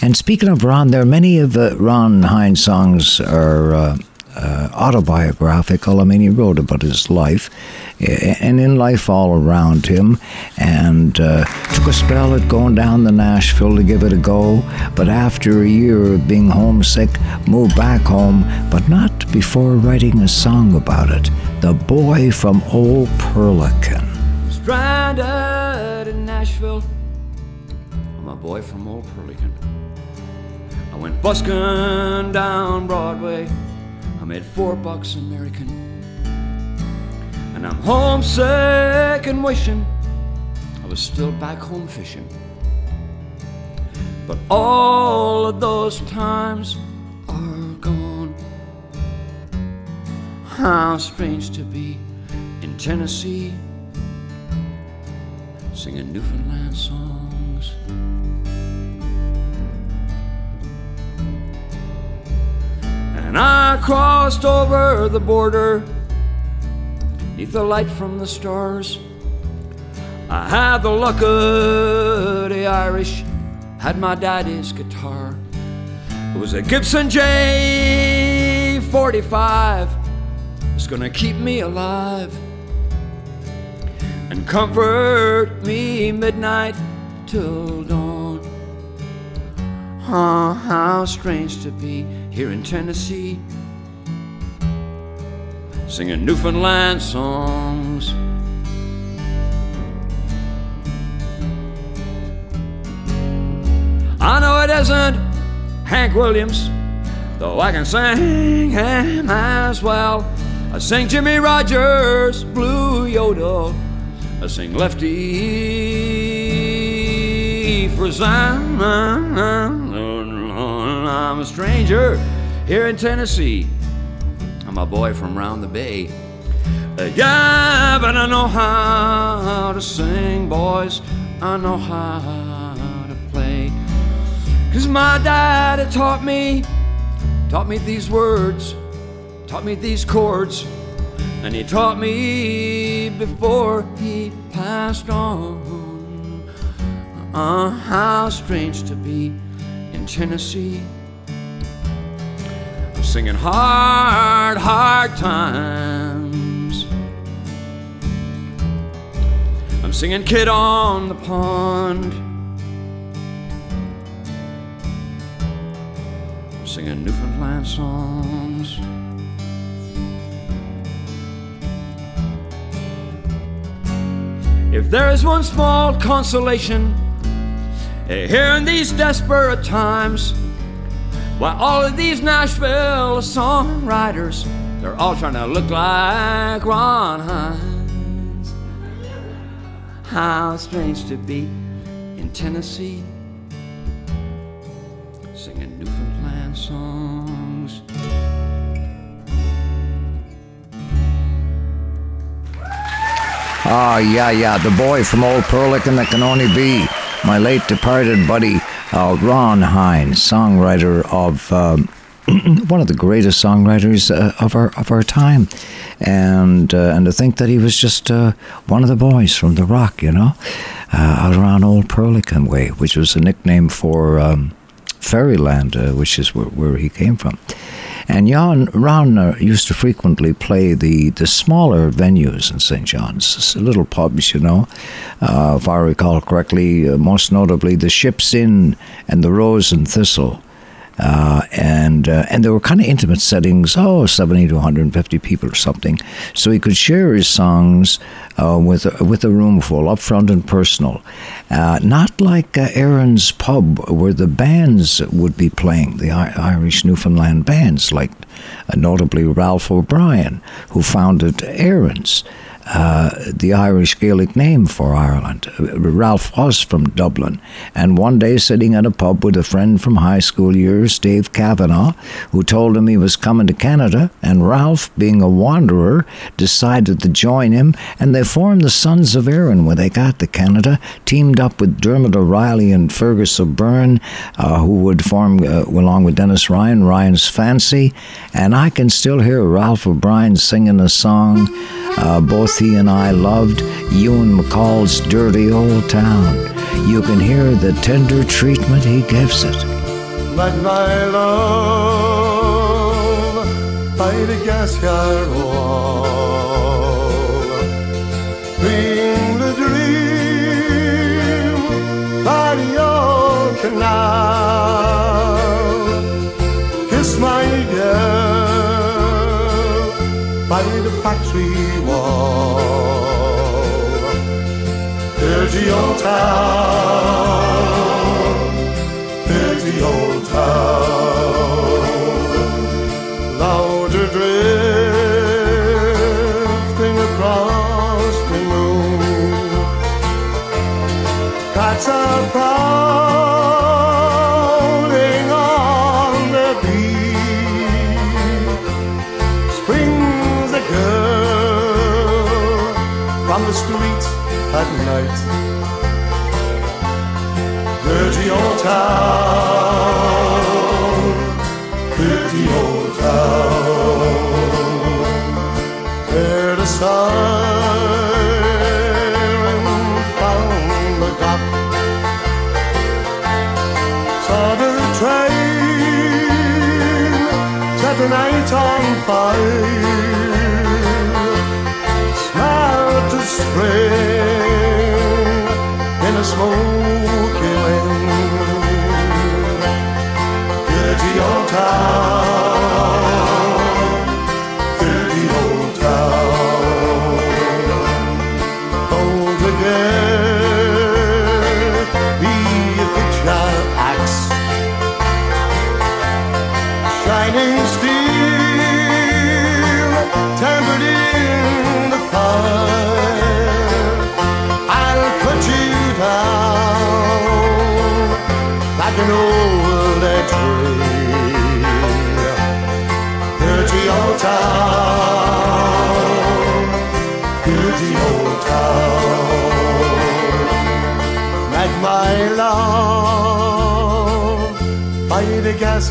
[0.00, 3.98] And speaking of Ron, there are many of uh, Ron Hynes songs are uh,
[4.36, 6.00] uh, autobiographical.
[6.00, 7.50] I mean, he wrote about his life
[7.98, 10.18] and in life all around him,
[10.58, 11.44] and uh,
[11.74, 14.62] took a spell at going down to Nashville to give it a go.
[14.94, 17.08] But after a year of being homesick,
[17.48, 21.30] moved back home, but not before writing a song about it.
[21.62, 24.15] The Boy from Old Perlican.
[24.66, 26.82] Stranded in Nashville.
[28.18, 29.52] I'm a boy from Old Perlican.
[30.92, 33.48] I went busking down Broadway.
[34.20, 35.68] I made four bucks American.
[37.54, 39.86] And I'm homesick and wishing
[40.82, 42.28] I was still back home fishing.
[44.26, 46.76] But all of those times
[47.28, 48.34] are gone.
[50.44, 51.98] How strange to be
[52.62, 53.54] in Tennessee
[55.76, 57.74] singing Newfoundland songs.
[63.14, 65.84] And I crossed over the border
[67.36, 68.98] neath the light from the stars.
[70.30, 73.22] I had the luck of the Irish,
[73.78, 75.36] had my daddy's guitar.
[76.34, 79.90] It was a Gibson J45,
[80.74, 82.34] it's gonna keep me alive
[84.30, 86.74] and comfort me midnight
[87.26, 88.40] till dawn.
[90.08, 93.38] Oh, how strange to be here in Tennessee,
[95.88, 98.14] singing Newfoundland songs.
[104.20, 105.14] I know it isn't
[105.84, 106.68] Hank Williams,
[107.38, 110.24] though I can sing him as well.
[110.72, 113.74] I sing Jimmie Rodgers, Blue Yodel.
[114.38, 115.06] I sing Lefty
[117.88, 118.26] Frizzell.
[121.08, 122.18] I'm a stranger
[122.66, 123.66] here in Tennessee.
[124.66, 126.08] I'm a boy from round the bay.
[126.98, 131.00] Uh, yeah, but I know how to sing, boys.
[131.40, 133.72] I know how to play.
[134.70, 136.62] Cause my dad had taught me,
[137.48, 138.74] taught me these words,
[139.46, 140.66] taught me these chords.
[141.46, 146.42] And he taught me before he passed on.
[147.32, 149.26] Uh, how strange to be
[149.92, 150.82] in Tennessee.
[151.28, 156.84] I'm singing hard, hard times.
[159.84, 162.12] I'm singing Kid on the Pond.
[166.58, 168.55] I'm singing Newfoundland songs.
[174.76, 176.94] If there is one small consolation
[178.10, 180.34] eh, here in these desperate times,
[181.38, 184.46] why all of these Nashville songwriters,
[184.82, 188.52] they're all trying to look like Ron Hynes.
[190.08, 191.44] How strange to be
[192.20, 193.02] in Tennessee,
[203.68, 206.86] Ah, yeah, yeah, the boy from Old Perlican that can only be
[207.24, 208.60] my late departed buddy,
[208.92, 211.52] uh, Ron Hynes, songwriter of.
[211.52, 211.88] Um,
[212.68, 215.48] one of the greatest songwriters uh, of our of our time,
[216.00, 218.32] and uh, and to think that he was just uh,
[218.68, 220.34] one of the boys from the Rock, you know,
[220.92, 224.54] uh, out around Old Perlican Way, which was a nickname for um,
[225.00, 227.36] Ferryland, uh, which is where, where he came from.
[228.08, 232.84] And Jan, uh, used to frequently play the, the smaller venues in St.
[232.84, 234.68] John's, little pubs, you know,
[235.20, 238.76] uh, if I recall correctly, uh, most notably the Ship's Inn
[239.08, 240.40] and the Rose and Thistle.
[240.98, 245.50] Uh, and uh, and there were kind of intimate settings, oh, 70 to 150 people
[245.50, 245.98] or something.
[246.34, 247.98] So he could share his songs
[248.38, 251.02] uh, with a, with a room full, up front and personal.
[251.50, 256.84] Uh, not like uh, Erin's pub, where the bands would be playing, the I- Irish
[256.84, 258.12] Newfoundland bands, like
[258.68, 260.40] uh, notably Ralph O'Brien,
[260.70, 262.24] who founded Erin's.
[262.66, 265.46] Uh, the Irish Gaelic name for Ireland.
[265.58, 267.40] Uh, Ralph was from Dublin,
[267.74, 271.32] and one day sitting at a pub with a friend from high school years, Dave
[271.32, 271.92] Kavanagh,
[272.32, 276.04] who told him he was coming to Canada, and Ralph, being a wanderer,
[276.36, 280.26] decided to join him, and they formed the Sons of Erin when they got to
[280.26, 284.00] Canada, teamed up with Dermot O'Reilly and Fergus O'Byrne,
[284.38, 287.94] uh, who would form, uh, along with Dennis Ryan, Ryan's Fancy,
[288.34, 291.46] and I can still hear Ralph O'Brien singing a song
[291.98, 293.60] uh, both he and I loved,
[293.92, 296.36] Ewan MacColl's Dirty Old Town.
[296.88, 299.56] You can hear the tender treatment he gives it.
[300.36, 302.36] Like my love
[303.96, 306.25] by the gas yard wall.
[325.68, 326.85] Old town,
[435.58, 435.90] by the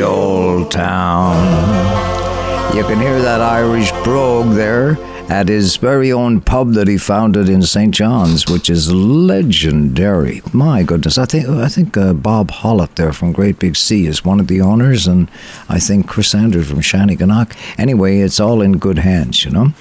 [0.00, 1.36] Old town.
[2.74, 4.96] You can hear that Irish brogue there
[5.28, 7.94] at his very own pub that he founded in St.
[7.94, 10.42] John's, which is legendary.
[10.52, 14.24] My goodness, I think I think uh, Bob Hallett there from Great Big Sea is
[14.24, 15.30] one of the owners, and
[15.68, 17.56] I think Chris Andrews from Shanneyganock.
[17.78, 19.72] Anyway, it's all in good hands, you know.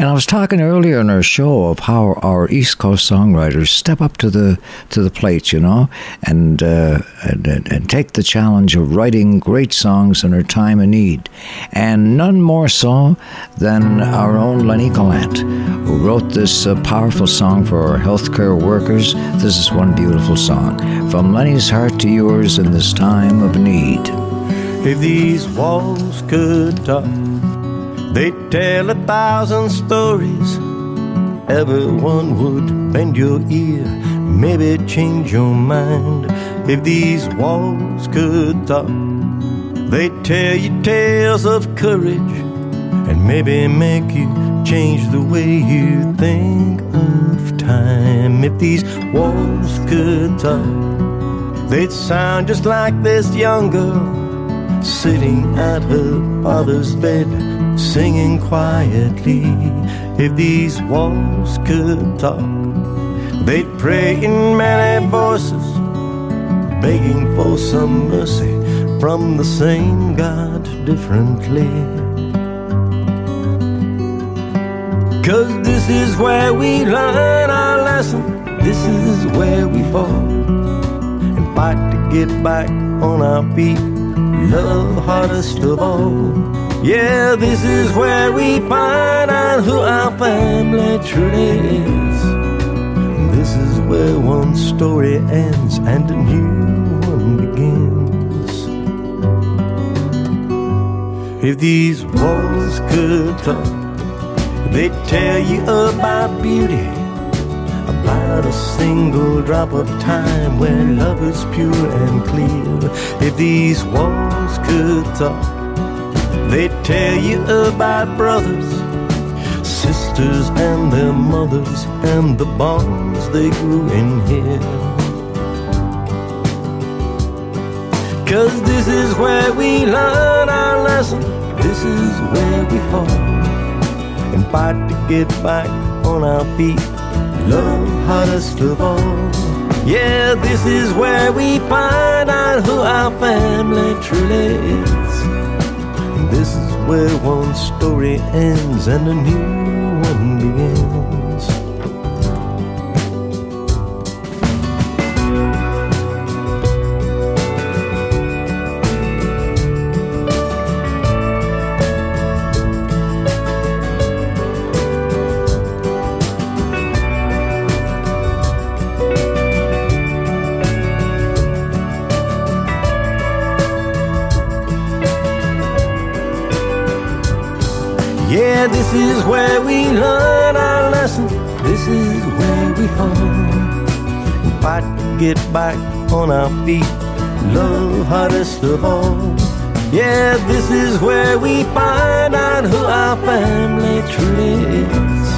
[0.00, 4.00] And I was talking earlier in our show of how our East Coast songwriters step
[4.00, 5.90] up to the to the plate, you know,
[6.22, 10.88] and uh, and, and, take the challenge of writing great songs in our time of
[10.88, 11.28] need,
[11.72, 13.18] and none more so
[13.58, 19.12] than our own Lennie Gallant, who wrote this uh, powerful song for our healthcare workers.
[19.42, 20.78] This is one beautiful song
[21.10, 24.00] from Lennie's heart to yours in this time of need.
[24.82, 27.04] If these walls could talk,
[28.12, 30.56] they'd tell a thousand stories.
[31.48, 33.86] Everyone would bend your ear,
[34.44, 36.26] maybe change your mind.
[36.70, 38.88] If these walls could talk,
[39.90, 42.36] they'd tell you tales of courage
[43.08, 44.28] and maybe make you
[44.64, 48.44] change the way you think of time.
[48.44, 54.29] If these walls could talk, they'd sound just like this young girl
[54.84, 57.28] sitting at her father's bed,
[57.78, 59.44] singing quietly.
[60.18, 62.40] If these walls could talk,
[63.44, 65.64] they'd pray in many voices,
[66.80, 68.52] begging for some mercy
[69.00, 71.68] from the same God differently.
[75.22, 78.22] Cause this is where we learn our lesson.
[78.58, 80.06] This is where we fall
[81.36, 83.89] and fight to get back on our feet.
[84.48, 86.32] Love hardest of all.
[86.82, 92.22] Yeah, this is where we find out who our family truly is.
[93.36, 98.50] This is where one story ends and a new one begins.
[101.44, 103.64] If these walls could talk,
[104.72, 106.86] they'd tell you about beauty,
[107.90, 112.90] about a single drop of time where love is pure and clear.
[113.26, 115.44] If these walls could talk,
[116.50, 118.68] they'd tell you about brothers,
[119.66, 121.84] sisters, and their mothers,
[122.14, 124.60] and the bonds they grew in here.
[128.30, 131.20] Cause this is where we learn our lesson,
[131.56, 133.30] this is where we fall
[134.34, 135.68] and fight to get back
[136.06, 136.99] on our feet.
[137.50, 138.98] Love hardest of all.
[139.84, 145.14] Yeah, this is where we find out who our family truly is.
[146.14, 150.79] And this is where one story ends and a new one begins.
[179.20, 181.26] Is where we learn our lesson.
[181.64, 182.86] This is where we
[184.44, 185.76] and fight to get back
[186.12, 186.90] on our feet.
[187.54, 189.36] Love hardest of all.
[189.92, 194.54] Yeah, this is where we find out who our family truly
[194.86, 195.28] is.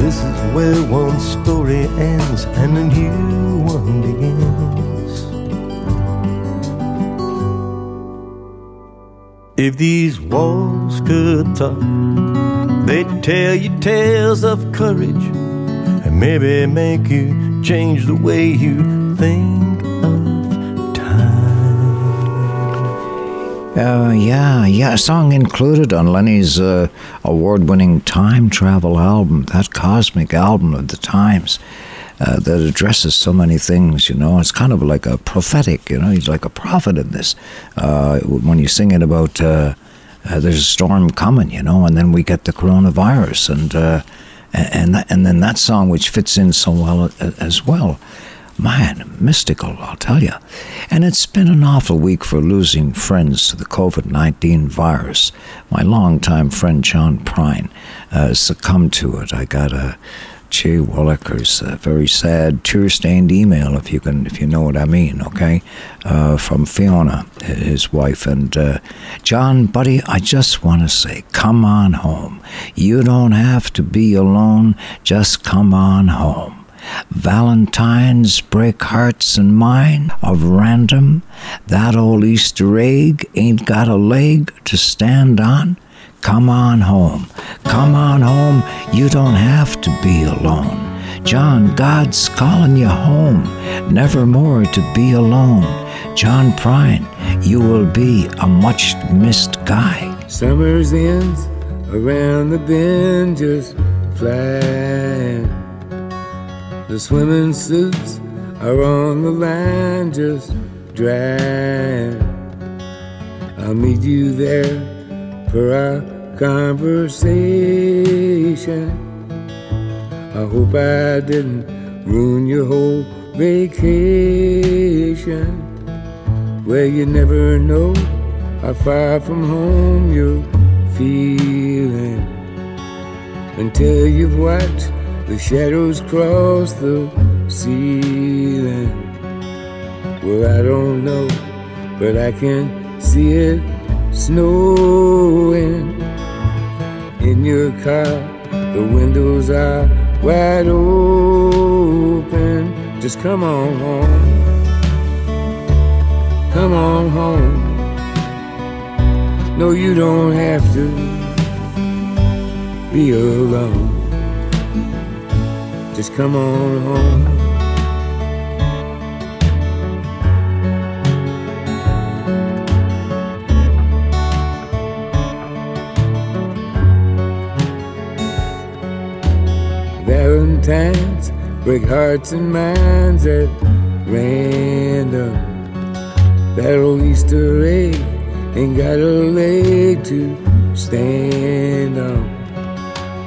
[0.00, 5.14] This is where one story ends and a new one begins.
[9.56, 12.49] If these walls could talk,
[12.90, 15.24] they'd tell you tales of courage
[16.04, 21.38] and maybe make you change the way you think of time.
[23.78, 24.94] Uh, yeah, yeah.
[24.94, 26.88] A song included on Lennie's uh,
[27.22, 31.60] award winning time travel album, that cosmic album of the times.
[32.18, 34.38] Uh, that addresses so many things, you know.
[34.38, 36.10] It's kind of like a prophetic, you know.
[36.10, 37.34] He's like a prophet in this.
[37.78, 39.72] Uh, when you're singing about uh,
[40.24, 44.02] uh, there's a storm coming, you know, and then we get the coronavirus, and uh,
[44.52, 47.98] and and then that song which fits in so well as well.
[48.58, 50.32] Man, mystical, I'll tell you.
[50.90, 55.32] And it's been an awful week for losing friends to the COVID 19 virus.
[55.70, 57.70] My longtime friend John Prine
[58.12, 59.32] uh, succumbed to it.
[59.32, 59.96] I got a
[60.50, 64.84] Che Walliker's a very sad, tear-stained email, if you can, if you know what I
[64.84, 65.62] mean, okay,
[66.04, 68.78] uh, from Fiona, his wife, and uh,
[69.22, 72.42] John, buddy, I just want to say, come on home.
[72.74, 74.74] You don't have to be alone.
[75.04, 76.66] Just come on home.
[77.10, 81.22] Valentines break hearts and mine of random.
[81.66, 85.76] That old Easter egg ain't got a leg to stand on.
[86.20, 87.26] Come on home.
[87.64, 88.62] Come on home.
[88.92, 90.90] You don't have to be alone.
[91.24, 93.44] John, God's calling you home,
[93.92, 95.64] never more to be alone.
[96.16, 97.06] John Prine,
[97.44, 100.16] you will be a much missed guy.
[100.28, 101.46] Summer's ends
[101.92, 103.76] around the bend just
[104.16, 105.48] flying.
[106.88, 108.20] The swimming suits
[108.60, 110.54] are on the line just
[110.94, 112.20] drying.
[113.58, 114.99] I'll meet you there
[115.50, 116.00] for our
[116.38, 118.86] conversation.
[120.32, 121.66] I hope I didn't
[122.04, 123.02] ruin your whole
[123.34, 124.46] vacation.
[126.64, 127.92] Well, you never know
[128.62, 130.44] how far from home you're
[130.96, 132.20] feeling
[133.58, 134.92] until you've watched
[135.26, 137.10] the shadows cross the
[137.48, 138.88] ceiling.
[140.22, 141.26] Well, I don't know,
[141.98, 142.70] but I can
[143.00, 143.79] see it
[144.12, 146.00] snowing
[147.20, 148.04] in your car.
[148.50, 149.88] The windows are
[150.22, 152.30] wide open.
[153.00, 154.40] Just come on home.
[156.52, 157.70] Come on home.
[159.58, 160.88] No, you don't have to
[162.92, 163.96] be alone.
[165.94, 167.39] Just come on home.
[180.70, 183.48] Break hearts and minds at
[184.06, 185.34] random.
[186.54, 187.96] That old Easter egg
[188.56, 192.24] ain't got a leg to stand on.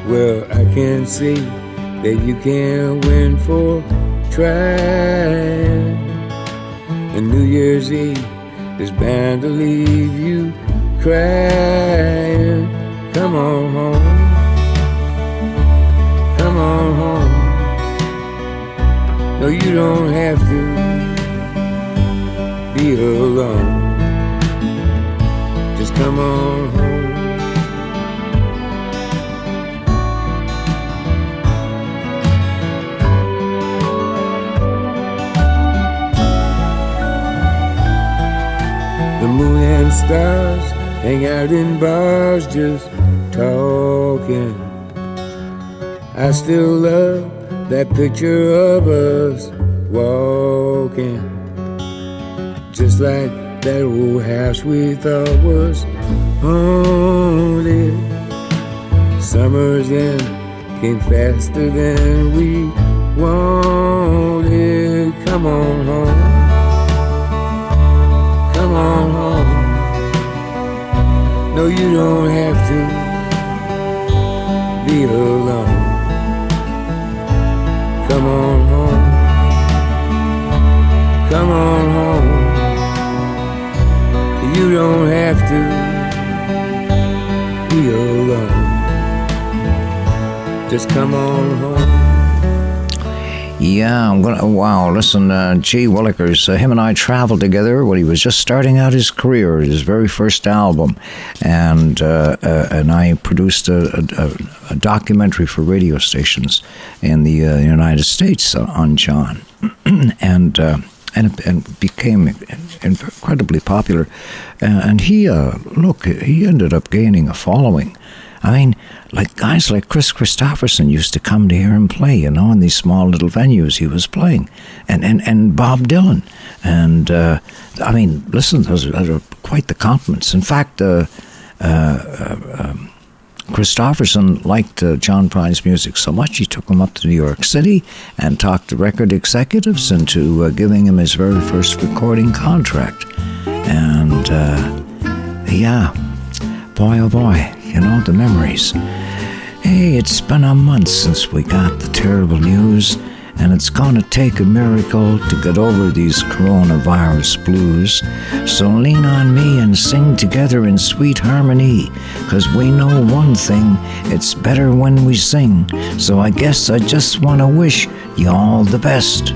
[0.09, 3.83] Well, I can see that you can't win for
[4.31, 5.97] trying.
[7.13, 8.25] And New Year's Eve
[8.79, 10.53] is bound to leave you
[11.01, 12.67] crying.
[13.13, 14.23] Come on home.
[16.37, 17.12] Come on home.
[19.43, 20.61] No, you don't have to
[22.73, 23.91] be alone.
[25.77, 27.11] Just come on home.
[39.19, 40.71] The moon and stars
[41.01, 42.89] hang out in bars just
[43.33, 44.55] talking.
[46.15, 47.32] I still love
[47.73, 49.49] that picture of us
[49.89, 51.19] walking.
[52.71, 53.31] Just like
[53.63, 55.83] that old house we thought was
[56.43, 57.97] haunted.
[59.23, 60.19] Summers then
[60.81, 62.69] came faster than we
[63.19, 65.13] wanted.
[65.25, 66.19] Come on home.
[68.53, 69.49] Come on home.
[71.55, 72.79] No, you don't have to
[74.85, 75.72] be alone.
[81.33, 82.29] Come on home.
[84.55, 85.59] You don't have to
[87.75, 88.49] be alone.
[90.69, 91.89] Just come on home.
[93.59, 94.45] Yeah, I'm gonna.
[94.45, 95.87] Wow, listen, uh, G.
[95.87, 99.57] Willikers, uh, him and I traveled together when he was just starting out his career,
[99.61, 100.95] his very first album,
[101.41, 104.29] and uh, uh, and I produced a, a,
[104.69, 106.61] a documentary for radio stations
[107.01, 109.41] in the uh, United States on John,
[110.21, 110.59] and.
[111.15, 112.27] Uh, and, and became
[112.81, 114.07] incredibly popular,
[114.59, 117.95] and he uh, look he ended up gaining a following.
[118.45, 118.75] I mean,
[119.13, 122.59] like guys like Kris Kristofferson used to come to hear him play, you know, in
[122.59, 124.49] these small little venues he was playing,
[124.87, 126.23] and and, and Bob Dylan,
[126.63, 127.39] and uh,
[127.81, 130.33] I mean, listen, those are, quite the compliments.
[130.33, 131.05] In fact, uh,
[131.59, 132.92] uh, um,
[133.53, 137.43] Kristofferson liked uh, John Prine's music so much he took him up to New York
[137.43, 137.83] City
[138.17, 143.05] and talked record executives into uh, giving him his very first recording contract,
[143.47, 144.83] and uh,
[145.47, 145.93] yeah,
[146.75, 148.71] boy oh boy you know, the memories.
[149.63, 152.97] Hey, it's been a month since we got the terrible news,
[153.37, 158.01] and it's gonna take a miracle to get over these coronavirus blues.
[158.51, 161.91] So lean on me and sing together in sweet harmony,
[162.29, 163.77] cause we know one thing
[164.11, 165.67] it's better when we sing.
[165.97, 169.33] So I guess I just wanna wish you all the best.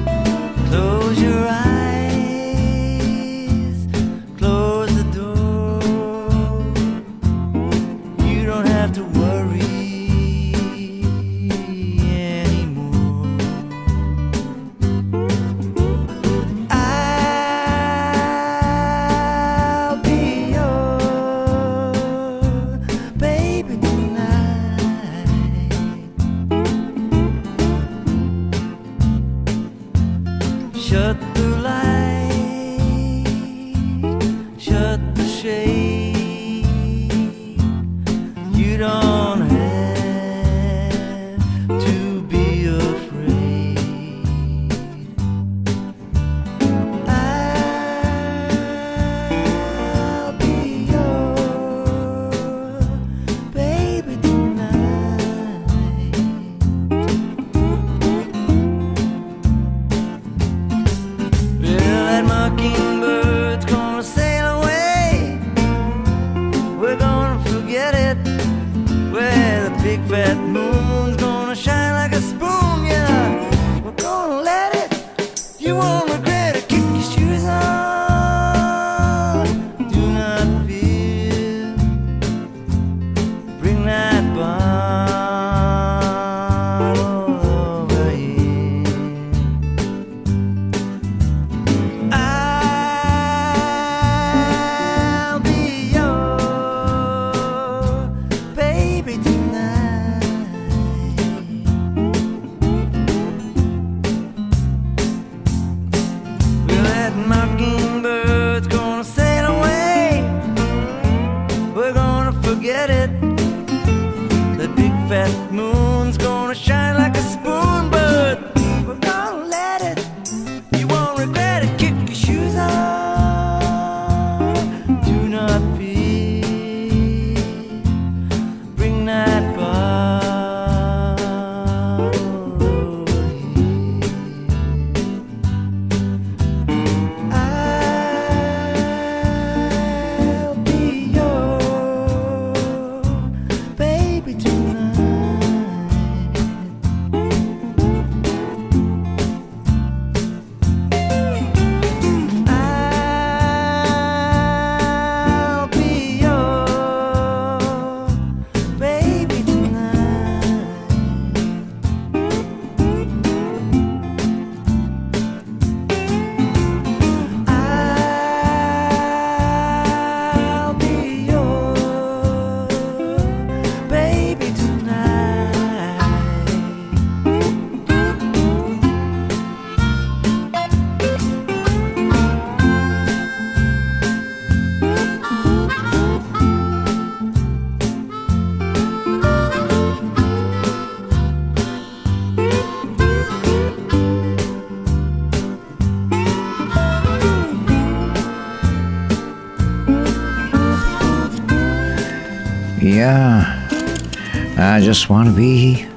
[204.77, 205.87] I just want to be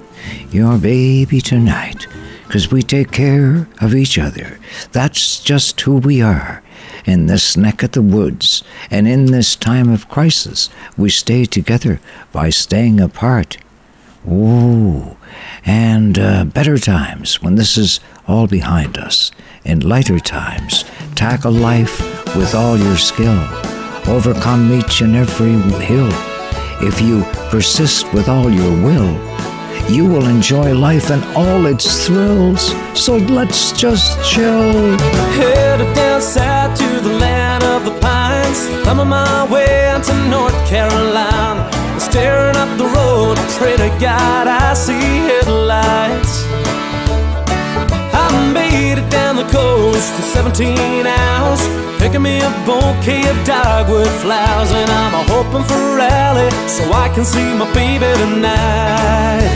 [0.51, 2.07] your baby tonight.
[2.47, 4.59] Because we take care of each other.
[4.93, 6.63] That's just who we are.
[7.05, 12.01] In this neck of the woods, and in this time of crisis, we stay together
[12.33, 13.59] by staying apart.
[14.27, 15.15] Ooh,
[15.63, 19.31] and uh, better times when this is all behind us.
[19.63, 22.01] In lighter times, tackle life
[22.35, 23.47] with all your skill.
[24.07, 25.53] Overcome each and every
[25.85, 26.30] hill.
[26.83, 29.13] If you persist with all your will,
[29.91, 32.73] you will enjoy life and all its thrills.
[32.95, 34.97] So let's just chill.
[35.37, 38.67] Headed down south to the land of the pines.
[38.85, 41.71] Thumbing my way into North Carolina.
[42.01, 44.95] Staring up the road, pray to God I see
[45.29, 46.50] headlights.
[48.73, 51.61] It down the coast in 17 hours.
[51.99, 54.71] Picking me a bouquet of dogwood flowers.
[54.71, 59.51] And I'm a hoping for a rally so I can see my baby tonight.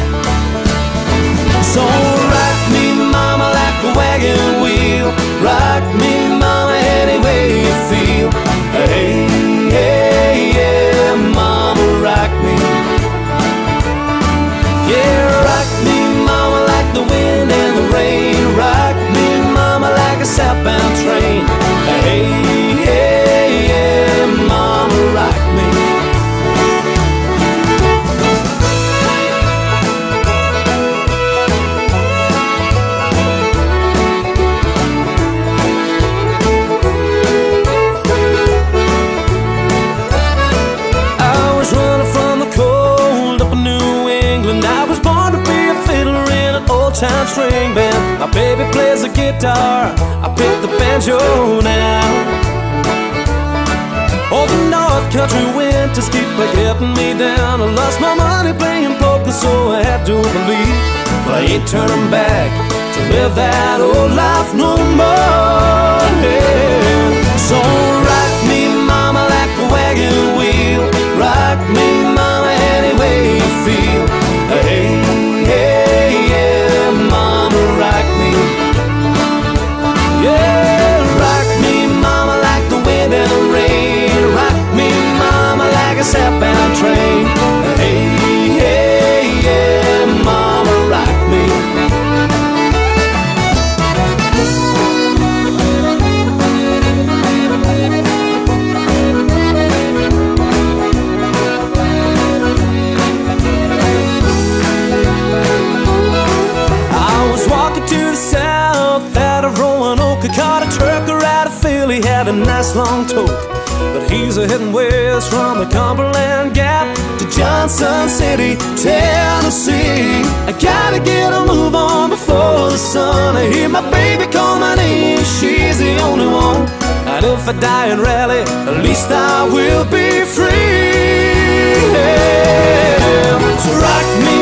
[1.63, 5.11] So rock me, mama, like a wagon wheel.
[5.43, 8.31] Rock me, mama, any way you feel.
[8.75, 9.27] Hey,
[9.71, 12.59] hey, yeah, mama, rock me.
[14.91, 18.57] Yeah, rock me, mama, like the wind and the rain.
[18.57, 19.04] Rock
[20.25, 21.45] a southbound train.
[22.05, 22.25] Hey,
[22.85, 25.69] hey, yeah, mama, rock me.
[41.21, 44.65] I was running from the cold up in New England.
[44.65, 47.94] I was born to be a fiddler in an old time string band.
[49.45, 49.93] Guitar,
[50.25, 51.19] I pick the banjo
[51.61, 52.01] now.
[54.33, 57.61] Oh, the North Country winters keep a getting me down.
[57.61, 60.79] I lost my money playing poker, so I had to believe.
[61.25, 62.49] But I ain't turning back
[62.95, 66.01] to live that old life no more.
[66.25, 67.13] Yeah.
[67.37, 67.61] So
[68.09, 70.85] rock me, mama, like a wagon wheel.
[71.21, 74.24] Rock me, mama, any way you feel.
[112.85, 113.43] Long toke.
[113.93, 116.87] But he's a heading west from the Cumberland Gap
[117.19, 120.23] to Johnson City, Tennessee.
[120.51, 123.37] I gotta get a move on before the sun.
[123.37, 126.63] I hear my baby call my name, she's the only one.
[127.13, 130.95] And if I die in Raleigh, at least I will be free.
[133.65, 134.34] So rock me,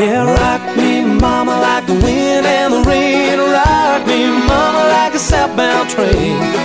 [0.00, 3.38] Yeah, rock me, mama, like the wind and the rain.
[3.38, 6.59] Rock me, mama, like a southbound train.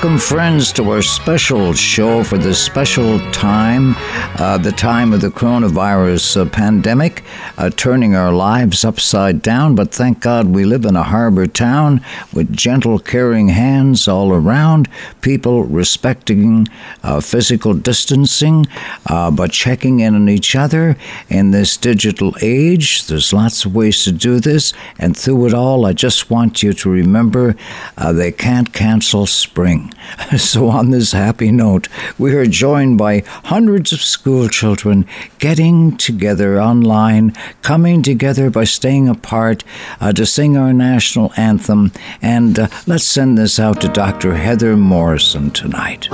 [0.00, 3.96] Welcome, friends, to our special show for this special time,
[4.38, 7.24] uh, the time of the coronavirus uh, pandemic,
[7.58, 9.74] uh, turning our lives upside down.
[9.74, 12.00] But thank God we live in a harbor town
[12.32, 14.88] with gentle, caring hands all around,
[15.20, 16.68] people respecting
[17.02, 18.66] uh, physical distancing,
[19.06, 20.96] uh, but checking in on each other
[21.28, 23.06] in this digital age.
[23.06, 26.72] There's lots of ways to do this, and through it all, I just want you
[26.72, 27.56] to remember
[27.96, 29.92] uh, they can't cancel spring.
[30.38, 35.06] So, on this happy note, we are joined by hundreds of school children
[35.38, 39.64] getting together online, coming together by staying apart
[40.00, 41.92] uh, to sing our national anthem.
[42.22, 44.34] And uh, let's send this out to Dr.
[44.34, 46.08] Heather Morrison tonight.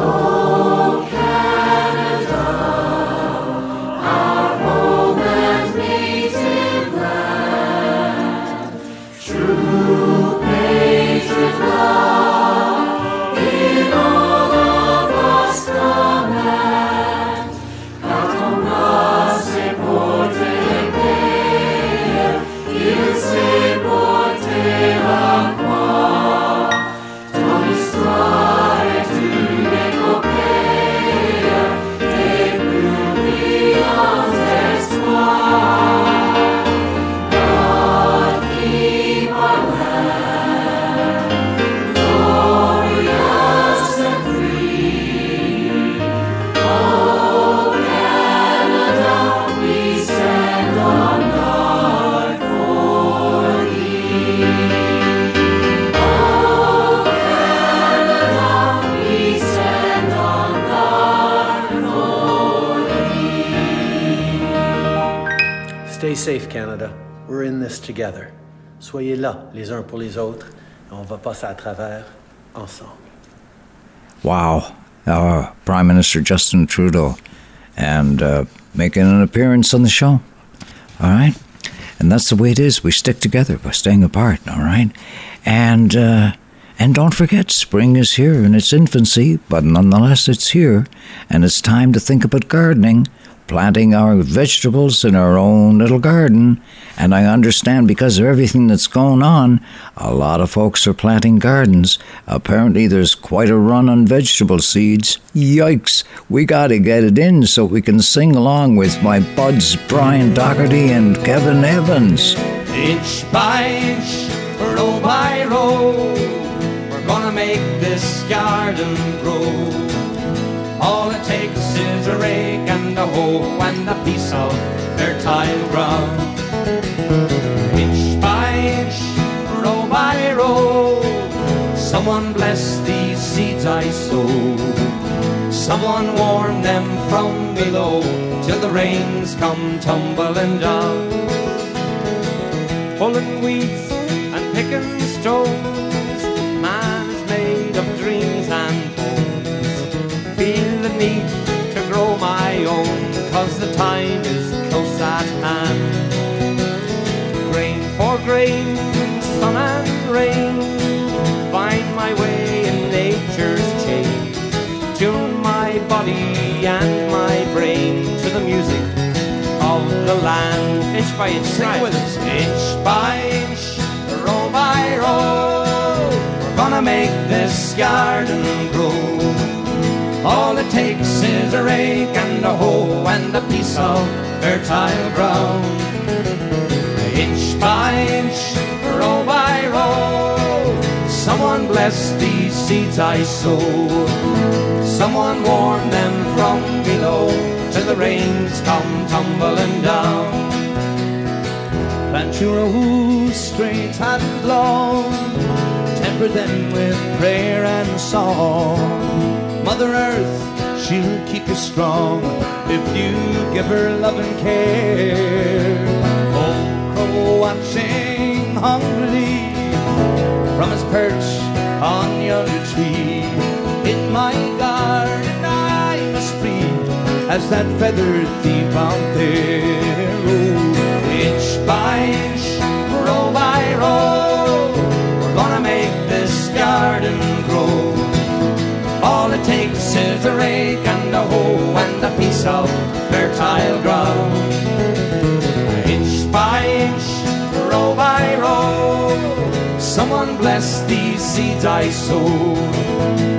[66.55, 66.93] Canada.
[67.27, 68.31] We're in this together.
[68.79, 70.47] Soyez là, les uns pour les autres,
[70.89, 72.05] et on va passer à travers
[72.55, 72.93] ensemble.
[74.23, 74.63] Wow.
[75.05, 77.17] Uh, Prime Minister Justin Trudeau
[77.77, 80.21] and uh, making an appearance on the show.
[81.01, 81.35] All right?
[81.99, 82.85] And that's the way it is.
[82.85, 84.93] We stick together by staying apart, all right?
[85.45, 86.33] And uh,
[86.79, 90.87] and don't forget, spring is here in its infancy, but nonetheless it's here,
[91.29, 93.07] and it's time to think about gardening,
[93.47, 96.61] planting our vegetables in our own little garden.
[96.97, 99.61] And I understand because of everything that's going on,
[99.97, 101.99] a lot of folks are planting gardens.
[102.27, 105.19] Apparently, there's quite a run on vegetable seeds.
[105.35, 106.05] Yikes!
[106.29, 110.91] We gotta get it in so we can sing along with my buds Brian Doherty
[110.91, 112.35] and Kevin Evans.
[112.71, 114.31] Inch by inch,
[114.61, 115.93] row by row,
[116.91, 119.43] we're gonna make this garden grow.
[120.81, 122.54] All it takes is a rake
[122.97, 124.53] and a hoe and a piece of
[124.97, 126.39] fertile ground.
[127.77, 128.99] Inch by inch,
[129.65, 131.03] row by row,
[131.75, 134.29] someone bless these seeds I sow.
[135.51, 138.01] Someone warn them from below
[138.43, 141.25] till the rains come tumbling down
[142.97, 146.23] pulling weeds and picking stones.
[146.63, 150.37] Man is made of dreams and bones.
[150.39, 151.44] Feel the need
[152.25, 153.01] my own,
[153.33, 155.83] cause the time is close at hand.
[157.53, 158.77] Grain for grain,
[159.39, 160.55] sun and rain,
[161.53, 164.09] find my way in nature's chain.
[165.01, 166.25] Tune my body
[166.79, 168.85] and my brain to the music
[169.73, 170.97] of the land.
[170.99, 172.13] Inch by inch, sing with us.
[172.41, 173.65] Inch by inch,
[174.25, 176.09] row by row,
[176.41, 179.54] we're gonna make this garden grow.
[180.25, 184.01] All it takes is a rake and a hoe and a piece of
[184.41, 185.65] fertile ground.
[187.15, 188.57] Inch by inch,
[188.99, 193.61] row by row, someone bless these seeds I sow.
[194.83, 197.29] Someone warn them from below
[197.71, 200.33] till the rains come tumbling down.
[202.11, 205.05] Plant your rows straight and long,
[206.01, 209.34] temper them with prayer and song.
[209.77, 212.23] Mother Earth, she'll keep you strong
[212.71, 213.11] if you
[213.53, 215.85] give her love and care.
[216.33, 219.51] Oh, crow watching hungrily
[220.57, 221.27] from his perch
[221.83, 223.27] on yonder tree.
[223.91, 226.89] In my garden I must feed
[227.29, 230.07] as that feathered thief out there.
[230.25, 232.47] Oh, inch by inch,
[233.05, 234.71] row by row,
[235.21, 237.34] we're gonna make this garden.
[239.45, 242.69] Takes is a rake and a hoe and a piece of
[243.11, 244.33] fertile ground.
[245.87, 247.07] Inch by inch,
[247.71, 248.95] row by row,
[249.79, 252.27] Someone bless these seeds I sow.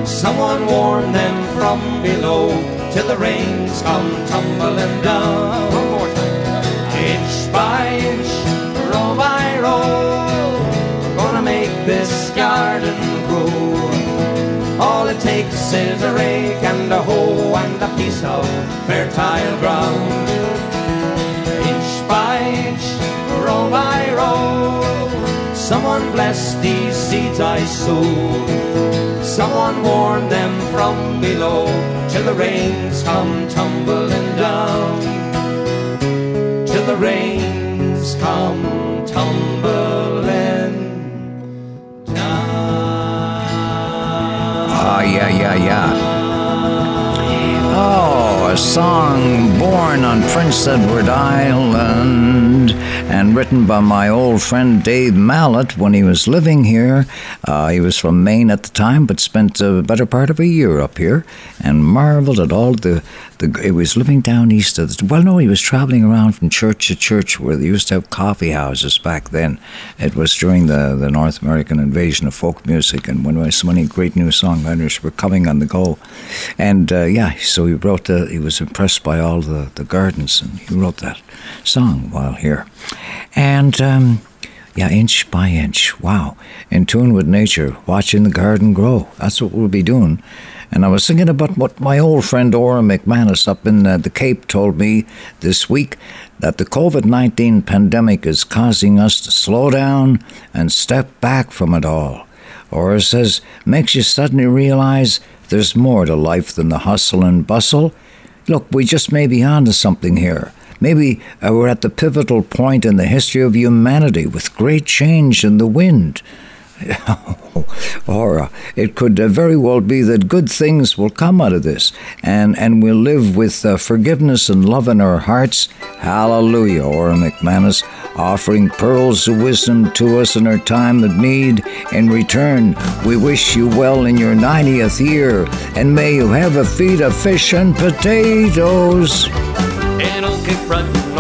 [0.06, 2.48] Someone warn them from below
[2.94, 5.74] till the rains come tumbling down.
[5.74, 6.64] One more time.
[7.12, 8.32] Inch by inch,
[8.90, 13.15] row by row, gonna make this garden.
[14.78, 18.46] All it takes is a rake and a hoe and a piece of
[18.86, 20.30] fertile ground.
[21.72, 22.86] Inch by inch,
[23.46, 28.04] row by row, someone bless these seeds I sow.
[29.24, 31.66] Someone warn them from below
[32.10, 35.00] till the rains come tumbling down.
[36.68, 39.55] Till the rains come tumbling
[45.16, 45.94] yeah, yeah, yeah.
[47.78, 52.72] Oh, a song born on Prince Edward Island
[53.10, 57.06] and written by my old friend Dave Mallett when he was living here.
[57.48, 60.46] Uh, he was from Maine at the time, but spent the better part of a
[60.46, 61.26] year up here
[61.64, 63.02] and marveled at all the.
[63.40, 65.06] The he was living down east of the.
[65.06, 68.10] Well, no, he was traveling around from church to church where they used to have
[68.10, 69.60] coffee houses back then.
[70.00, 73.86] It was during the, the North American invasion of folk music, and when so many
[73.86, 75.98] great new songwriters were coming on the go.
[76.58, 80.42] And uh, yeah, so he wrote the, he was impressed by all the, the gardens,
[80.42, 81.22] and he wrote that
[81.64, 82.66] song while here.
[83.36, 84.22] And um,
[84.76, 86.36] yeah, inch by inch, wow,
[86.70, 89.08] in tune with nature, watching the garden grow.
[89.18, 90.22] That's what we'll be doing.
[90.72, 94.10] And I was thinking about what my old friend Ora McManus up in uh, the
[94.10, 95.06] Cape told me
[95.40, 95.98] this week
[96.40, 100.24] that the COVID 19 pandemic is causing us to slow down
[100.54, 102.28] and step back from it all.
[102.72, 105.20] Ora says, makes you suddenly realize
[105.50, 107.94] there's more to life than the hustle and bustle.
[108.48, 110.52] Look, we just may be onto something here.
[110.82, 115.46] Maybe uh, we're at the pivotal point in the history of humanity with great change
[115.46, 116.22] in the wind.
[118.08, 121.92] or it could uh, very well be that good things will come out of this
[122.22, 125.68] and, and we'll live with uh, forgiveness and love in our hearts.
[126.00, 127.84] Hallelujah, Ora McManus,
[128.18, 131.64] offering pearls of wisdom to us in our time of need.
[131.92, 132.76] In return,
[133.06, 135.46] we wish you well in your 90th year
[135.76, 139.28] and may you have a feed of fish and potatoes.
[139.28, 141.15] And I'll keep running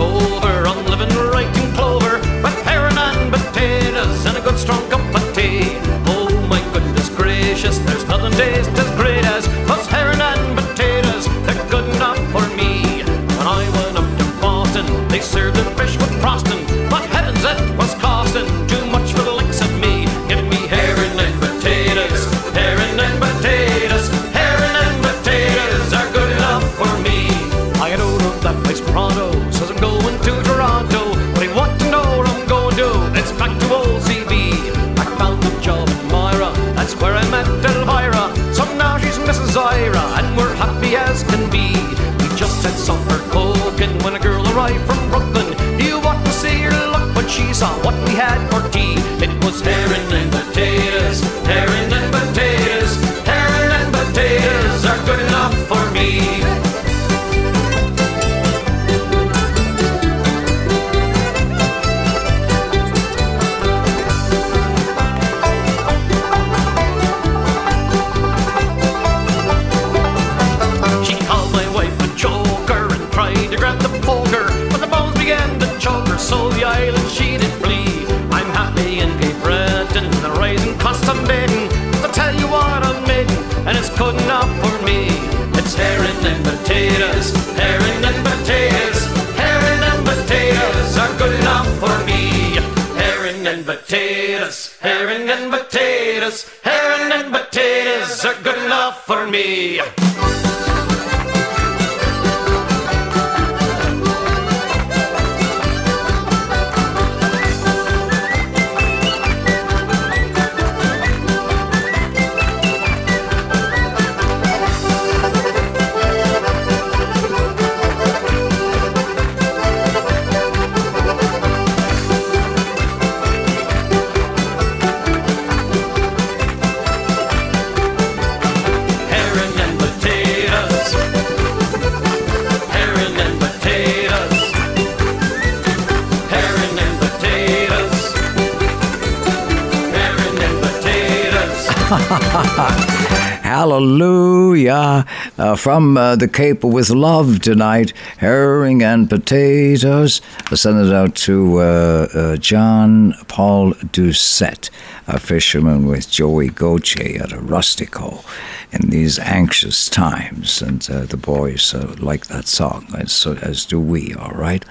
[145.65, 150.21] from uh, the Cape with love tonight, herring and potatoes.
[150.51, 154.69] I send it out to uh, uh, John Paul Doucette.
[155.07, 158.23] a fisherman with Joey Goche at a rustico
[158.71, 160.61] in these anxious times.
[160.61, 164.65] And uh, the boys uh, like that song, as, as do we, all right?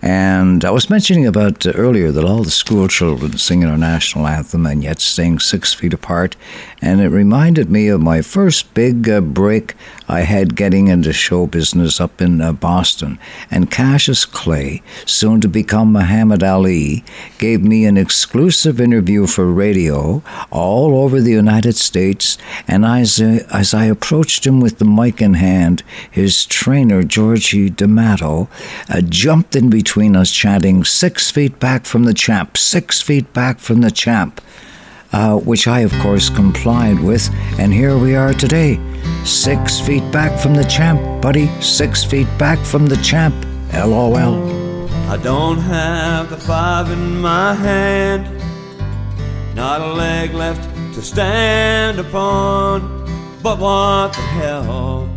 [0.00, 4.26] And I was mentioning about uh, earlier that all the school children singing our national
[4.26, 6.34] anthem and yet staying six feet apart.
[6.80, 9.74] And it reminded me of my first big break
[10.14, 13.18] I had getting into show business up in uh, Boston.
[13.50, 17.02] And Cassius Clay, soon to become Muhammad Ali,
[17.38, 20.22] gave me an exclusive interview for radio
[20.52, 22.38] all over the United States.
[22.68, 27.68] And as, uh, as I approached him with the mic in hand, his trainer, Georgie
[27.68, 28.48] D'Amato,
[28.88, 33.58] uh, jumped in between us, chanting, Six feet back from the champ, six feet back
[33.58, 34.40] from the champ.
[35.14, 37.30] Uh, which I, of course, complied with,
[37.60, 38.80] and here we are today.
[39.24, 41.46] Six feet back from the champ, buddy.
[41.60, 43.32] Six feet back from the champ.
[43.72, 44.34] LOL.
[45.08, 48.26] I don't have the five in my hand,
[49.54, 50.64] not a leg left
[50.94, 52.80] to stand upon.
[53.40, 55.08] But what the hell?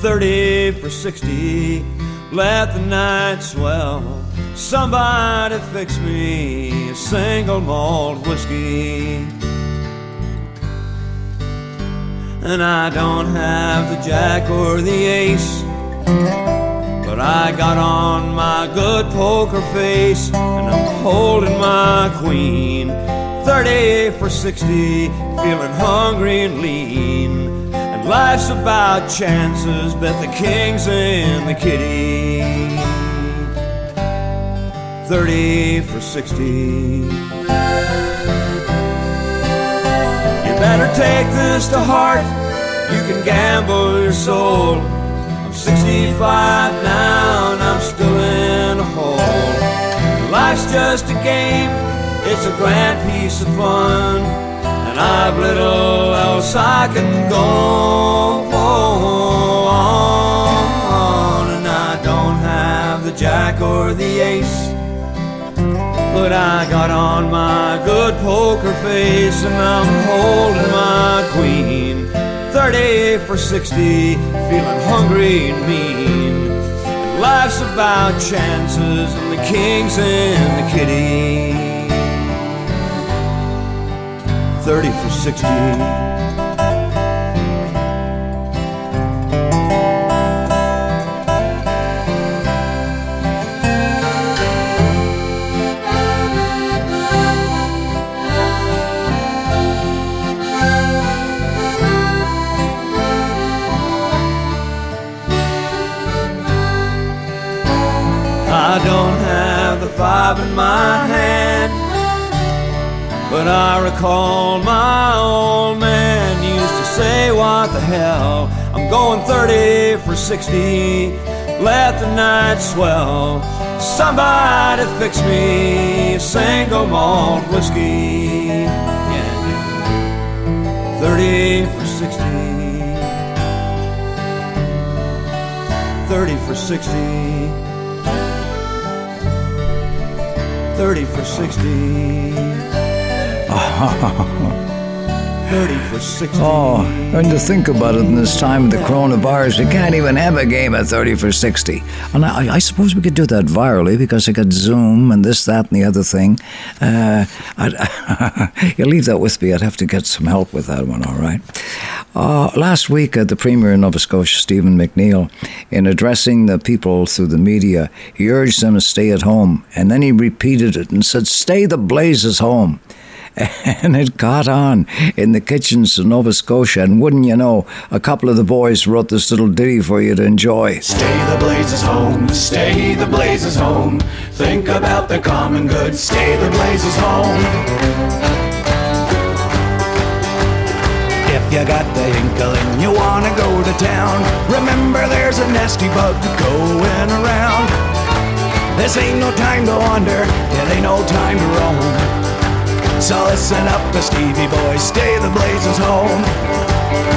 [0.00, 1.82] 30 for 60,
[2.32, 4.24] let the night swell.
[4.54, 9.26] Somebody fix me a single malt whiskey.
[12.42, 15.62] And I don't have the jack or the ace.
[17.06, 22.88] But I got on my good poker face and I'm holding my queen.
[23.44, 27.59] 30 for 60, feeling hungry and lean.
[28.10, 32.40] And life's about chances, bet the king's in the kitty.
[35.06, 36.44] 30 for 60.
[36.44, 37.08] You
[40.58, 42.24] better take this to heart,
[42.92, 44.80] you can gamble your soul.
[44.80, 46.18] I'm 65
[46.82, 50.32] now and I'm still in a hole.
[50.32, 51.70] Life's just a game,
[52.26, 54.49] it's a grand piece of fun.
[55.00, 57.36] I've little else I can go
[60.52, 61.48] on.
[61.56, 64.68] And I don't have the jack or the ace.
[66.12, 72.08] But I got on my good poker face and I'm holding my queen.
[72.52, 76.50] 30 for 60, feeling hungry and mean.
[77.20, 81.69] Life's about chances and the king's and the kitty.
[84.70, 85.46] 30 for 60.
[108.52, 111.72] I don't have the five in my hand,
[113.30, 118.50] but I recall my old man used to say, What the hell?
[118.74, 121.10] I'm going 30 for 60.
[121.62, 123.40] Let the night swell.
[123.78, 128.48] Somebody fix me a single malt whiskey.
[128.48, 131.00] Yeah, yeah.
[131.00, 132.40] 30 for 60.
[136.08, 136.92] 30 for 60.
[140.76, 142.69] 30 for 60.
[143.80, 146.38] 30 for 60.
[146.42, 146.84] Oh,
[147.14, 150.36] and to think about it in this time of the coronavirus, we can't even have
[150.36, 151.82] a game at 30 for 60.
[152.12, 155.46] And I, I suppose we could do that virally because I got Zoom and this,
[155.46, 156.38] that, and the other thing.
[156.78, 157.24] Uh,
[158.76, 159.54] you leave that with me.
[159.54, 161.40] I'd have to get some help with that one, all right?
[162.14, 165.30] Uh, last week, uh, the Premier of Nova Scotia, Stephen McNeil,
[165.70, 169.64] in addressing the people through the media, he urged them to stay at home.
[169.74, 172.78] And then he repeated it and said, Stay the blazes home
[173.82, 174.86] and it caught on
[175.16, 176.82] in the kitchens of Nova Scotia.
[176.82, 180.14] And wouldn't you know, a couple of the boys wrote this little ditty for you
[180.14, 180.80] to enjoy.
[180.80, 184.00] Stay the blazes home, stay the blazes home.
[184.32, 187.40] Think about the common good, stay the blazes home.
[191.32, 196.16] If you got the inkling you wanna go to town, remember there's a nasty bug
[196.38, 197.68] going around.
[198.76, 201.99] This ain't no time to wander, it ain't no time to roam.
[203.00, 206.22] So listen up to Stevie Boy, stay the blazes home.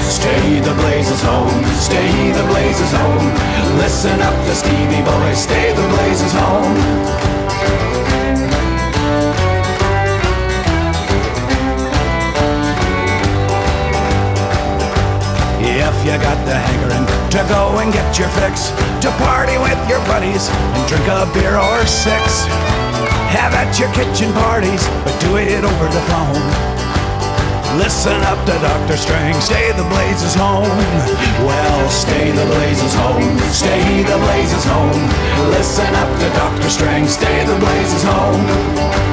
[0.01, 3.27] Stay the blazes home, stay the blazes home.
[3.77, 6.77] Listen up to Stevie Boy, stay the blazes home.
[15.59, 18.69] If you got the hankering to go and get your fix,
[19.01, 22.45] to party with your buddies and drink a beer or six.
[23.33, 26.45] Have at your kitchen parties, but do it over the phone.
[27.81, 28.97] Listen up to Dr.
[28.97, 30.77] Strang, stay the blazes home.
[31.41, 35.01] Well, stay the blazes home, stay the blazes home.
[35.49, 36.69] Listen up to Dr.
[36.69, 39.12] Strang, stay the blazes home.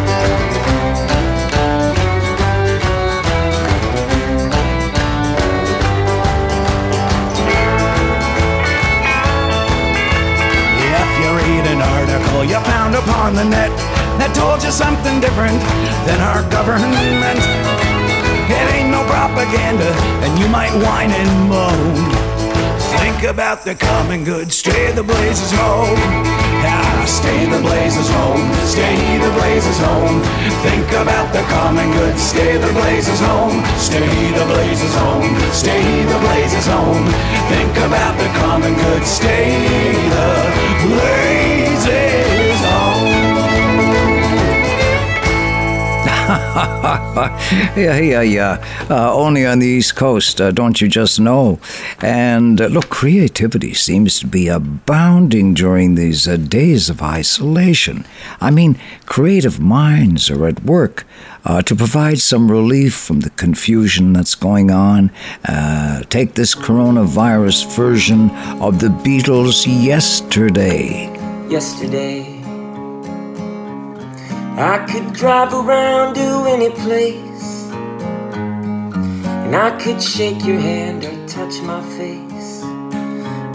[15.20, 15.60] Different
[16.08, 17.40] than our government,
[18.48, 19.92] it ain't no propaganda,
[20.24, 22.40] and you might whine and moan.
[22.96, 25.98] Think about the common good, stay the blazes home.
[26.64, 30.22] Yeah, stay the blazes home, stay the blazes home.
[30.64, 36.18] Think about the common good, stay the blazes home, stay the blazes home, stay the
[36.18, 37.04] blazes home.
[37.52, 39.52] Think about the common good, stay
[40.16, 40.28] the
[40.88, 41.59] blazes
[47.76, 48.86] yeah, yeah, yeah.
[48.88, 51.58] Uh, only on the East Coast, uh, don't you just know?
[52.00, 58.04] And uh, look, creativity seems to be abounding during these uh, days of isolation.
[58.40, 61.04] I mean, creative minds are at work.
[61.42, 65.10] Uh, to provide some relief from the confusion that's going on,
[65.48, 68.28] uh, take this coronavirus version
[68.60, 71.08] of the Beatles' Yesterday.
[71.48, 72.39] yesterday.
[74.60, 81.62] I could drive around to any place, and I could shake your hand or touch
[81.62, 82.62] my face.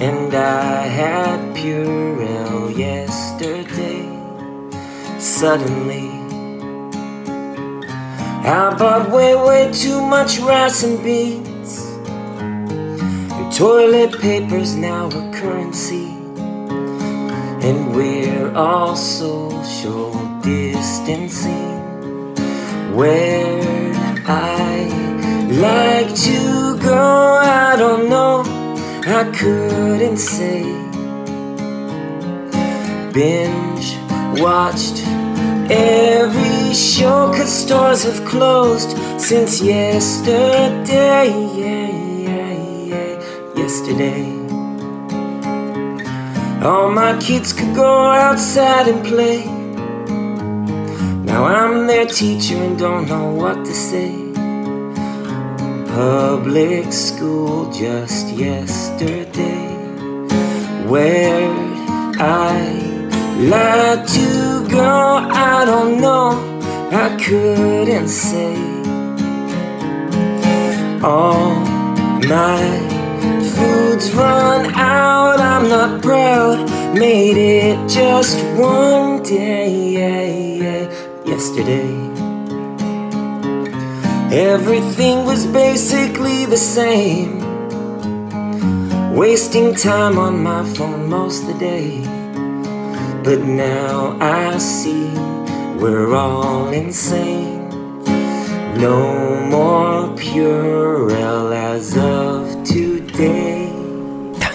[0.01, 4.09] And I had Purell yesterday.
[5.19, 6.09] Suddenly,
[8.43, 11.81] I bought way, way too much rice and beans.
[12.39, 16.07] And toilet paper's now a currency.
[17.61, 20.24] And we're all social
[20.85, 21.81] distancing.
[22.95, 23.91] Where
[24.27, 24.87] I
[25.49, 28.43] like to go, I don't know.
[29.19, 30.61] I couldn't say.
[33.15, 33.87] Binge
[34.39, 34.97] watched
[35.71, 41.27] every show, cause stores have closed since yesterday.
[41.61, 43.09] Yeah,
[43.61, 44.23] yesterday.
[46.63, 49.54] All my kids could go outside and play.
[51.35, 54.09] Now I'm their teacher and don't know what to say.
[55.93, 59.67] Public school just yesterday.
[60.87, 62.55] Where'd I
[63.53, 65.27] like to go?
[65.49, 66.29] I don't know.
[67.03, 68.55] I couldn't say.
[71.03, 71.59] All
[72.33, 72.63] my
[73.55, 75.41] food's run out.
[75.41, 76.57] I'm not proud.
[76.97, 80.64] Made it just one day.
[81.25, 81.89] Yesterday.
[84.31, 87.39] Everything was basically the same.
[89.15, 92.01] Wasting time on my phone most of the day.
[93.23, 95.09] But now I see
[95.79, 97.69] we're all insane.
[98.77, 103.64] No more Purell as of today.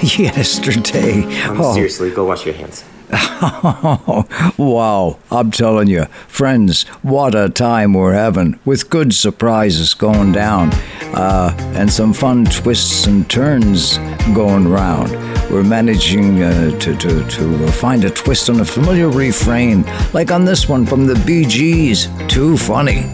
[0.18, 1.22] Yesterday.
[1.44, 1.74] Um, Oh.
[1.74, 2.84] Seriously, go wash your hands.
[4.56, 10.70] wow, I'm telling you, friends, what a time we're having with good surprises going down
[11.14, 13.98] uh, and some fun twists and turns
[14.32, 15.10] going round.
[15.50, 19.82] We're managing uh, to, to, to find a twist on a familiar refrain,
[20.14, 22.08] like on this one from the Bee Gees.
[22.28, 23.12] Too funny.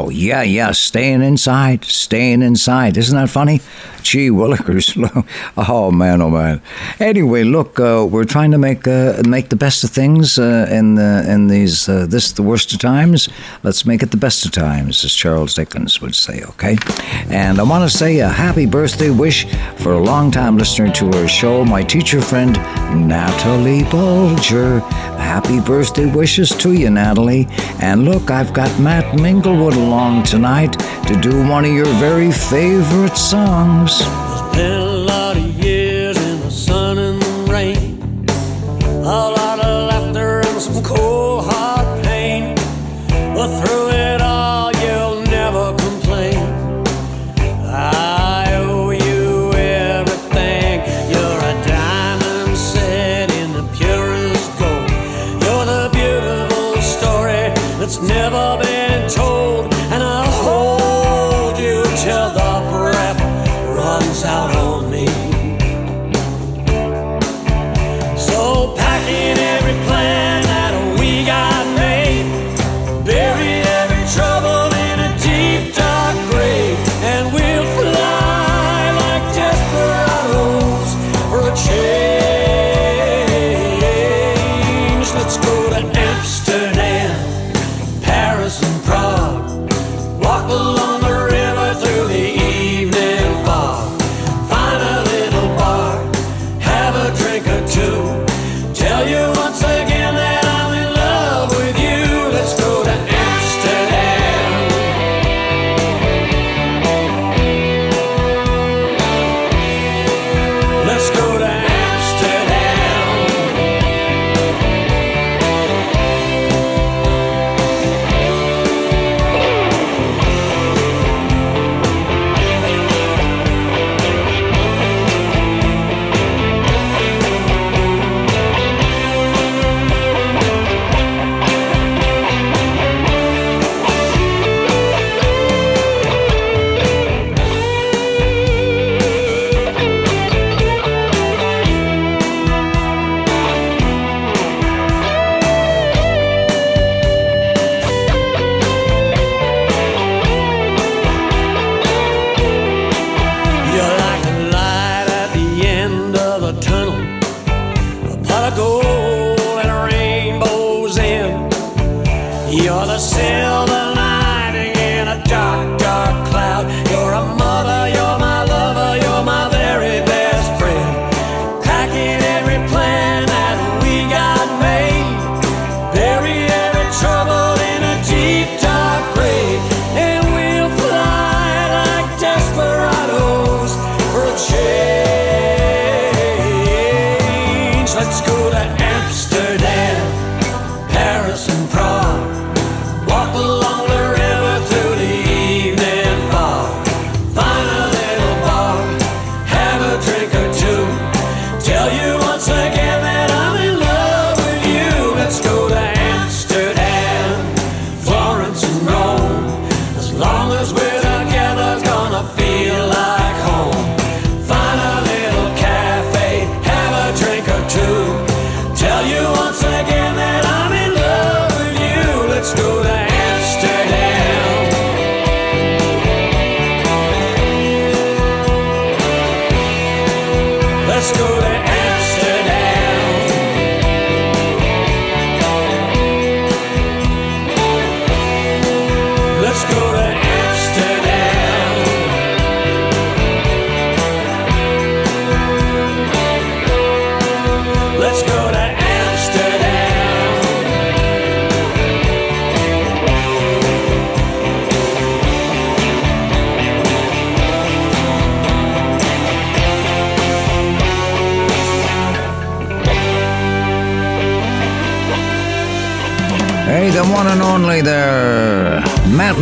[0.00, 2.96] Oh, yeah, yeah, staying inside, staying inside.
[2.96, 3.60] Isn't that funny?
[4.08, 4.88] gee willikers.
[5.56, 6.60] oh, man, oh, man.
[6.98, 10.94] Anyway, look, uh, we're trying to make uh, make the best of things uh, in
[10.94, 13.28] the, in these, uh, this, the worst of times.
[13.62, 16.76] Let's make it the best of times, as Charles Dickens would say, okay?
[17.28, 21.10] And I want to say a happy birthday wish for a long time listener to
[21.18, 22.54] our show, my teacher friend,
[23.08, 24.80] Natalie Bulger.
[25.18, 27.46] Happy birthday wishes to you, Natalie.
[27.82, 30.72] And look, I've got Matt Minglewood along tonight
[31.06, 33.97] to do one of your very favorite songs
[34.54, 35.87] been a lot of years.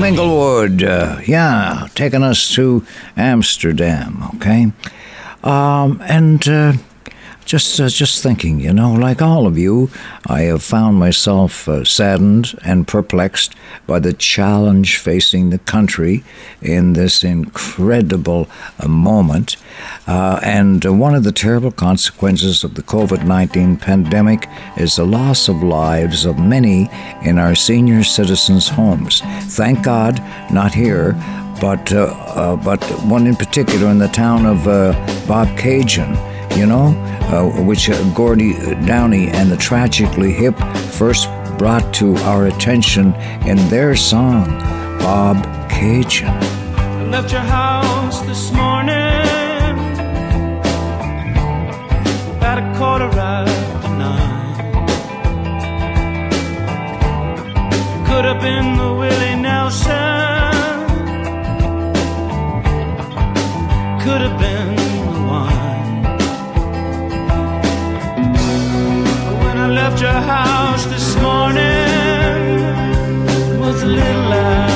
[0.07, 4.71] Minglewood, uh, yeah, taking us to Amsterdam, okay?
[5.43, 6.75] Um, and uh,
[7.47, 9.89] just uh, just thinking, you know, like all of you,
[10.27, 13.55] I have found myself uh, saddened and perplexed
[13.87, 16.25] by the challenge facing the country
[16.61, 18.49] in this incredible
[18.81, 19.57] uh, moment.
[20.09, 25.07] Uh, and uh, one of the terrible consequences of the COVID 19 pandemic is the
[25.07, 26.91] loss of lives of many
[27.23, 29.21] in our senior citizens' homes.
[29.55, 30.21] Thank God,
[30.51, 31.13] not here,
[31.61, 34.93] but, uh, but one in particular in the town of uh,
[35.27, 36.87] Bobcaygeon you know,
[37.31, 38.55] uh, which uh, Gordy
[38.87, 40.59] Downie and the Tragically Hip
[40.99, 41.29] first
[41.59, 43.15] brought to our attention
[43.47, 44.47] in their song,
[45.01, 45.37] Bob
[45.71, 46.29] Cajun.
[46.29, 48.95] I left your house this morning
[52.37, 54.47] about a quarter after nine.
[58.07, 59.93] Could have been the Willie Nelson.
[64.03, 64.76] Could have been
[70.01, 71.63] your house this morning,
[73.29, 74.76] it was a little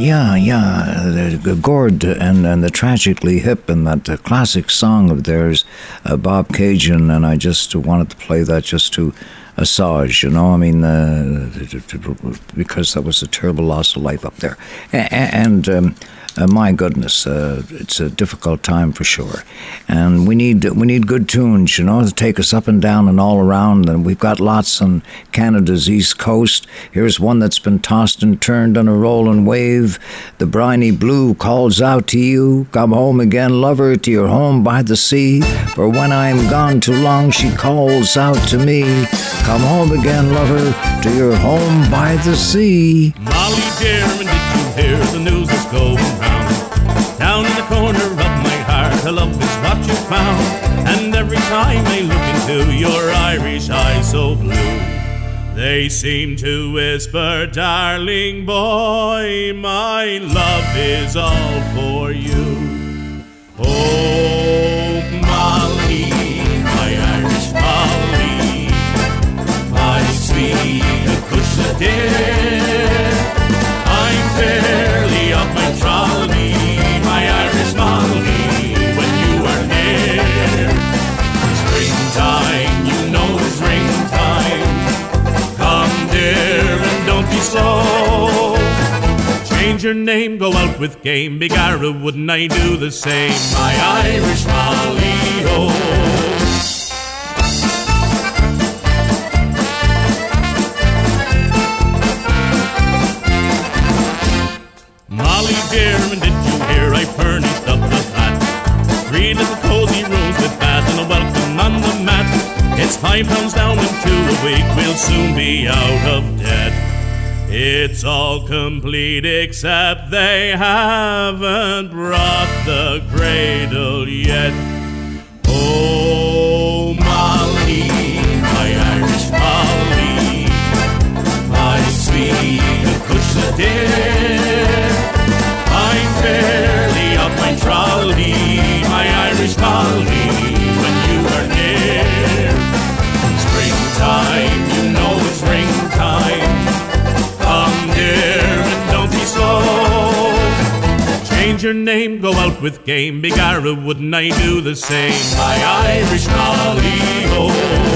[0.00, 5.24] yeah, yeah, the Gord and and the tragically hip and that uh, classic song of
[5.24, 5.64] theirs,
[6.04, 9.12] uh, Bobcaygeon, and I just wanted to play that just to
[9.56, 10.54] assuage, you know.
[10.54, 11.50] I mean, uh,
[12.54, 14.56] because that was a terrible loss of life up there,
[14.92, 15.68] and.
[15.68, 15.94] Um,
[16.36, 19.42] uh, my goodness, uh, it's a difficult time for sure,
[19.88, 23.08] and we need we need good tunes, you know, to take us up and down
[23.08, 23.88] and all around.
[23.88, 25.02] And we've got lots on
[25.32, 26.59] Canada's east coast.
[26.92, 30.00] Here's one that's been tossed and turned on a rolling wave.
[30.38, 34.82] The briny blue calls out to you, "Come home again, lover, to your home by
[34.82, 35.40] the sea."
[35.76, 39.06] For when I am gone too long, she calls out to me,
[39.44, 44.98] "Come home again, lover, to your home by the sea." Molly Dearman, did you hear
[45.12, 47.18] the news is going round?
[47.20, 50.44] Down in the corner of my heart, a love is what you found.
[50.88, 54.56] And every time I look into your Irish eyes so blue,
[55.54, 63.24] they seem to whisper, darling boy, my love is all for you.
[63.58, 66.10] Oh, Molly,
[66.62, 68.68] my Irish Molly,
[69.70, 70.82] my sweet
[71.14, 71.78] Acushla
[89.80, 91.38] Change your name, go out with game.
[91.38, 93.30] Begara, wouldn't I do the same?
[93.54, 93.72] My
[94.04, 95.16] Irish Molly,
[95.48, 95.72] oh.
[105.08, 109.06] Molly Dearman, did you hear I furnished up the flat?
[109.08, 112.28] Three little cozy rooms with bath and a welcome on the mat.
[112.78, 116.89] It's five pounds down in two a week, we'll soon be out of debt.
[117.52, 124.52] It's all complete except they haven't brought the cradle yet.
[125.48, 127.88] Oh, Molly,
[128.40, 130.46] my Irish Molly,
[131.50, 132.60] my sweet
[133.56, 134.90] dear.
[135.72, 137.10] I'm fairly
[137.50, 138.34] my trolley,
[138.88, 140.26] my Irish Molly,
[140.80, 142.50] when you are near.
[143.44, 144.59] Springtime,
[151.62, 153.20] Your name, go out with game.
[153.20, 155.12] Begara, wouldn't I do the same?
[155.36, 156.80] My Irish Molly,
[157.36, 157.89] oh.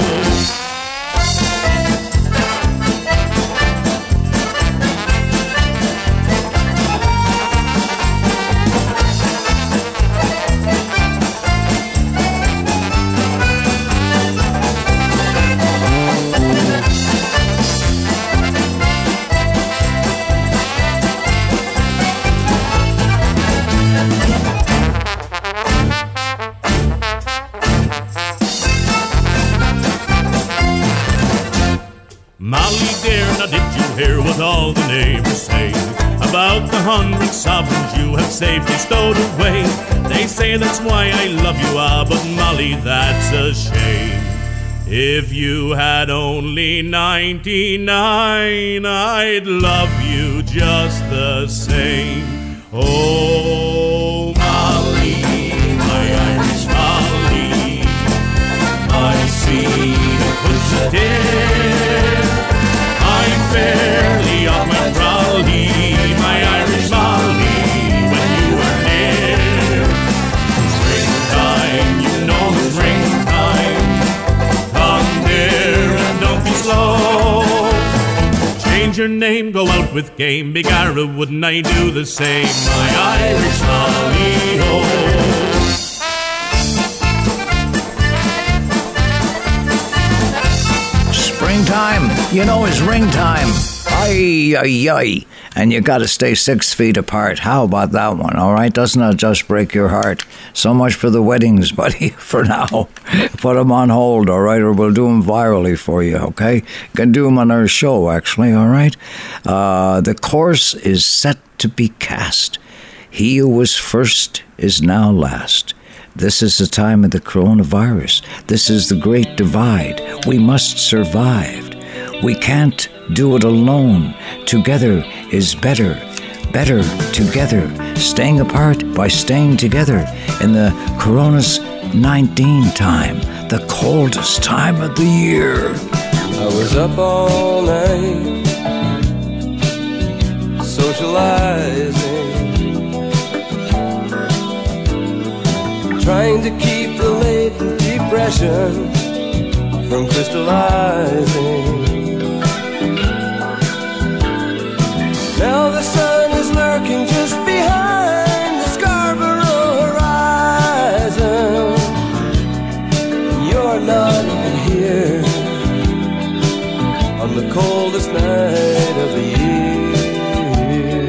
[36.85, 39.63] Hundred sovereigns you have safely stowed away?
[40.07, 44.21] They say that's why I love you, ah, but Molly, that's a shame.
[44.87, 52.61] If you had only 99, I'd love you just the same.
[52.71, 55.23] Oh, Molly,
[55.89, 57.81] my Irish Molly,
[58.93, 59.97] my sweet
[60.29, 62.21] Acushla dear.
[63.01, 64.45] I'm fairly
[78.95, 80.53] Your name, go out with game.
[80.53, 82.45] Begara, wouldn't I do the same?
[82.45, 82.89] My
[83.27, 84.83] Irish Molly, oh.
[91.11, 93.74] Springtime, you know, is ring time.
[94.07, 95.25] Ay, ay, ay.
[95.55, 97.39] And you got to stay six feet apart.
[97.39, 98.35] How about that one?
[98.35, 100.23] All right, doesn't that just break your heart?
[100.53, 102.09] So much for the weddings, buddy.
[102.09, 102.87] For now,
[103.37, 106.17] put them on hold, all right, or we'll do them virally for you.
[106.17, 106.61] Okay,
[106.95, 108.53] can do them on our show, actually.
[108.53, 108.95] All right.
[109.43, 112.59] Uh, the course is set to be cast.
[113.09, 115.73] He who was first is now last.
[116.15, 118.21] This is the time of the coronavirus.
[118.45, 119.99] This is the great divide.
[120.27, 121.73] We must survive.
[122.23, 124.15] We can't do it alone.
[124.47, 125.93] Together is better.
[126.51, 127.69] Better together.
[127.95, 129.99] Staying apart by staying together
[130.41, 131.59] in the Corona's
[131.93, 135.69] 19 time, the coldest time of the year.
[135.69, 138.43] I was up all night
[140.63, 142.01] socializing,
[146.01, 148.91] trying to keep the late depression
[149.89, 152.04] from crystallizing.
[167.55, 171.07] Coldest night of the year.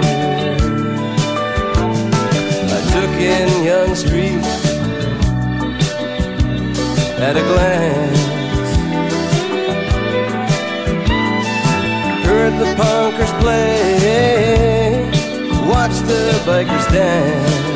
[2.70, 4.44] I took in Yonge Street
[7.18, 8.05] at a glance.
[12.58, 15.10] The punkers play,
[15.68, 17.75] watched the bikers dance.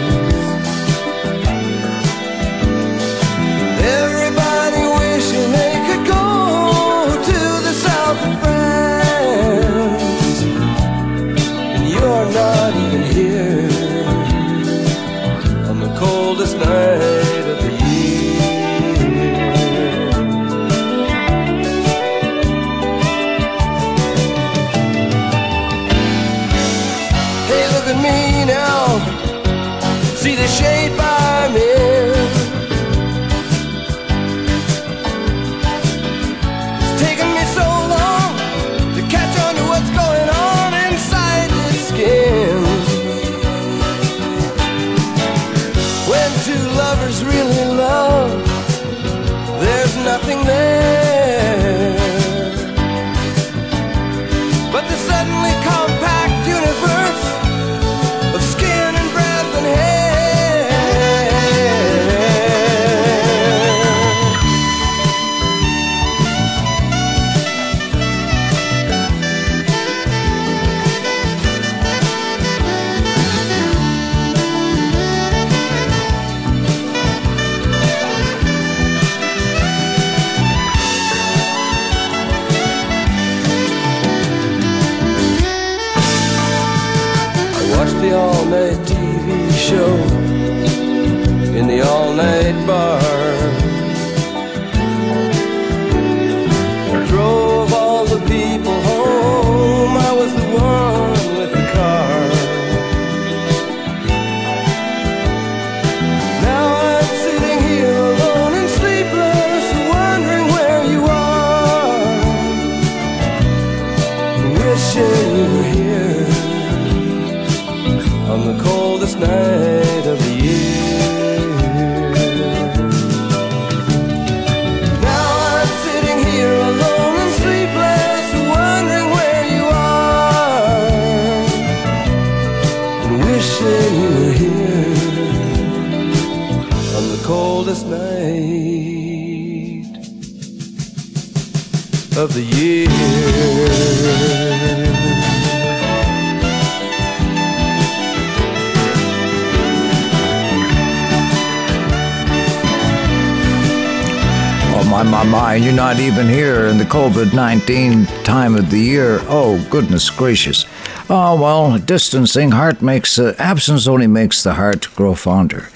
[155.31, 159.21] My, you're not even here in the COVID 19 time of the year.
[159.29, 160.67] Oh, goodness gracious.
[161.09, 165.69] Oh, well, distancing, heart makes, uh, absence only makes the heart grow fonder.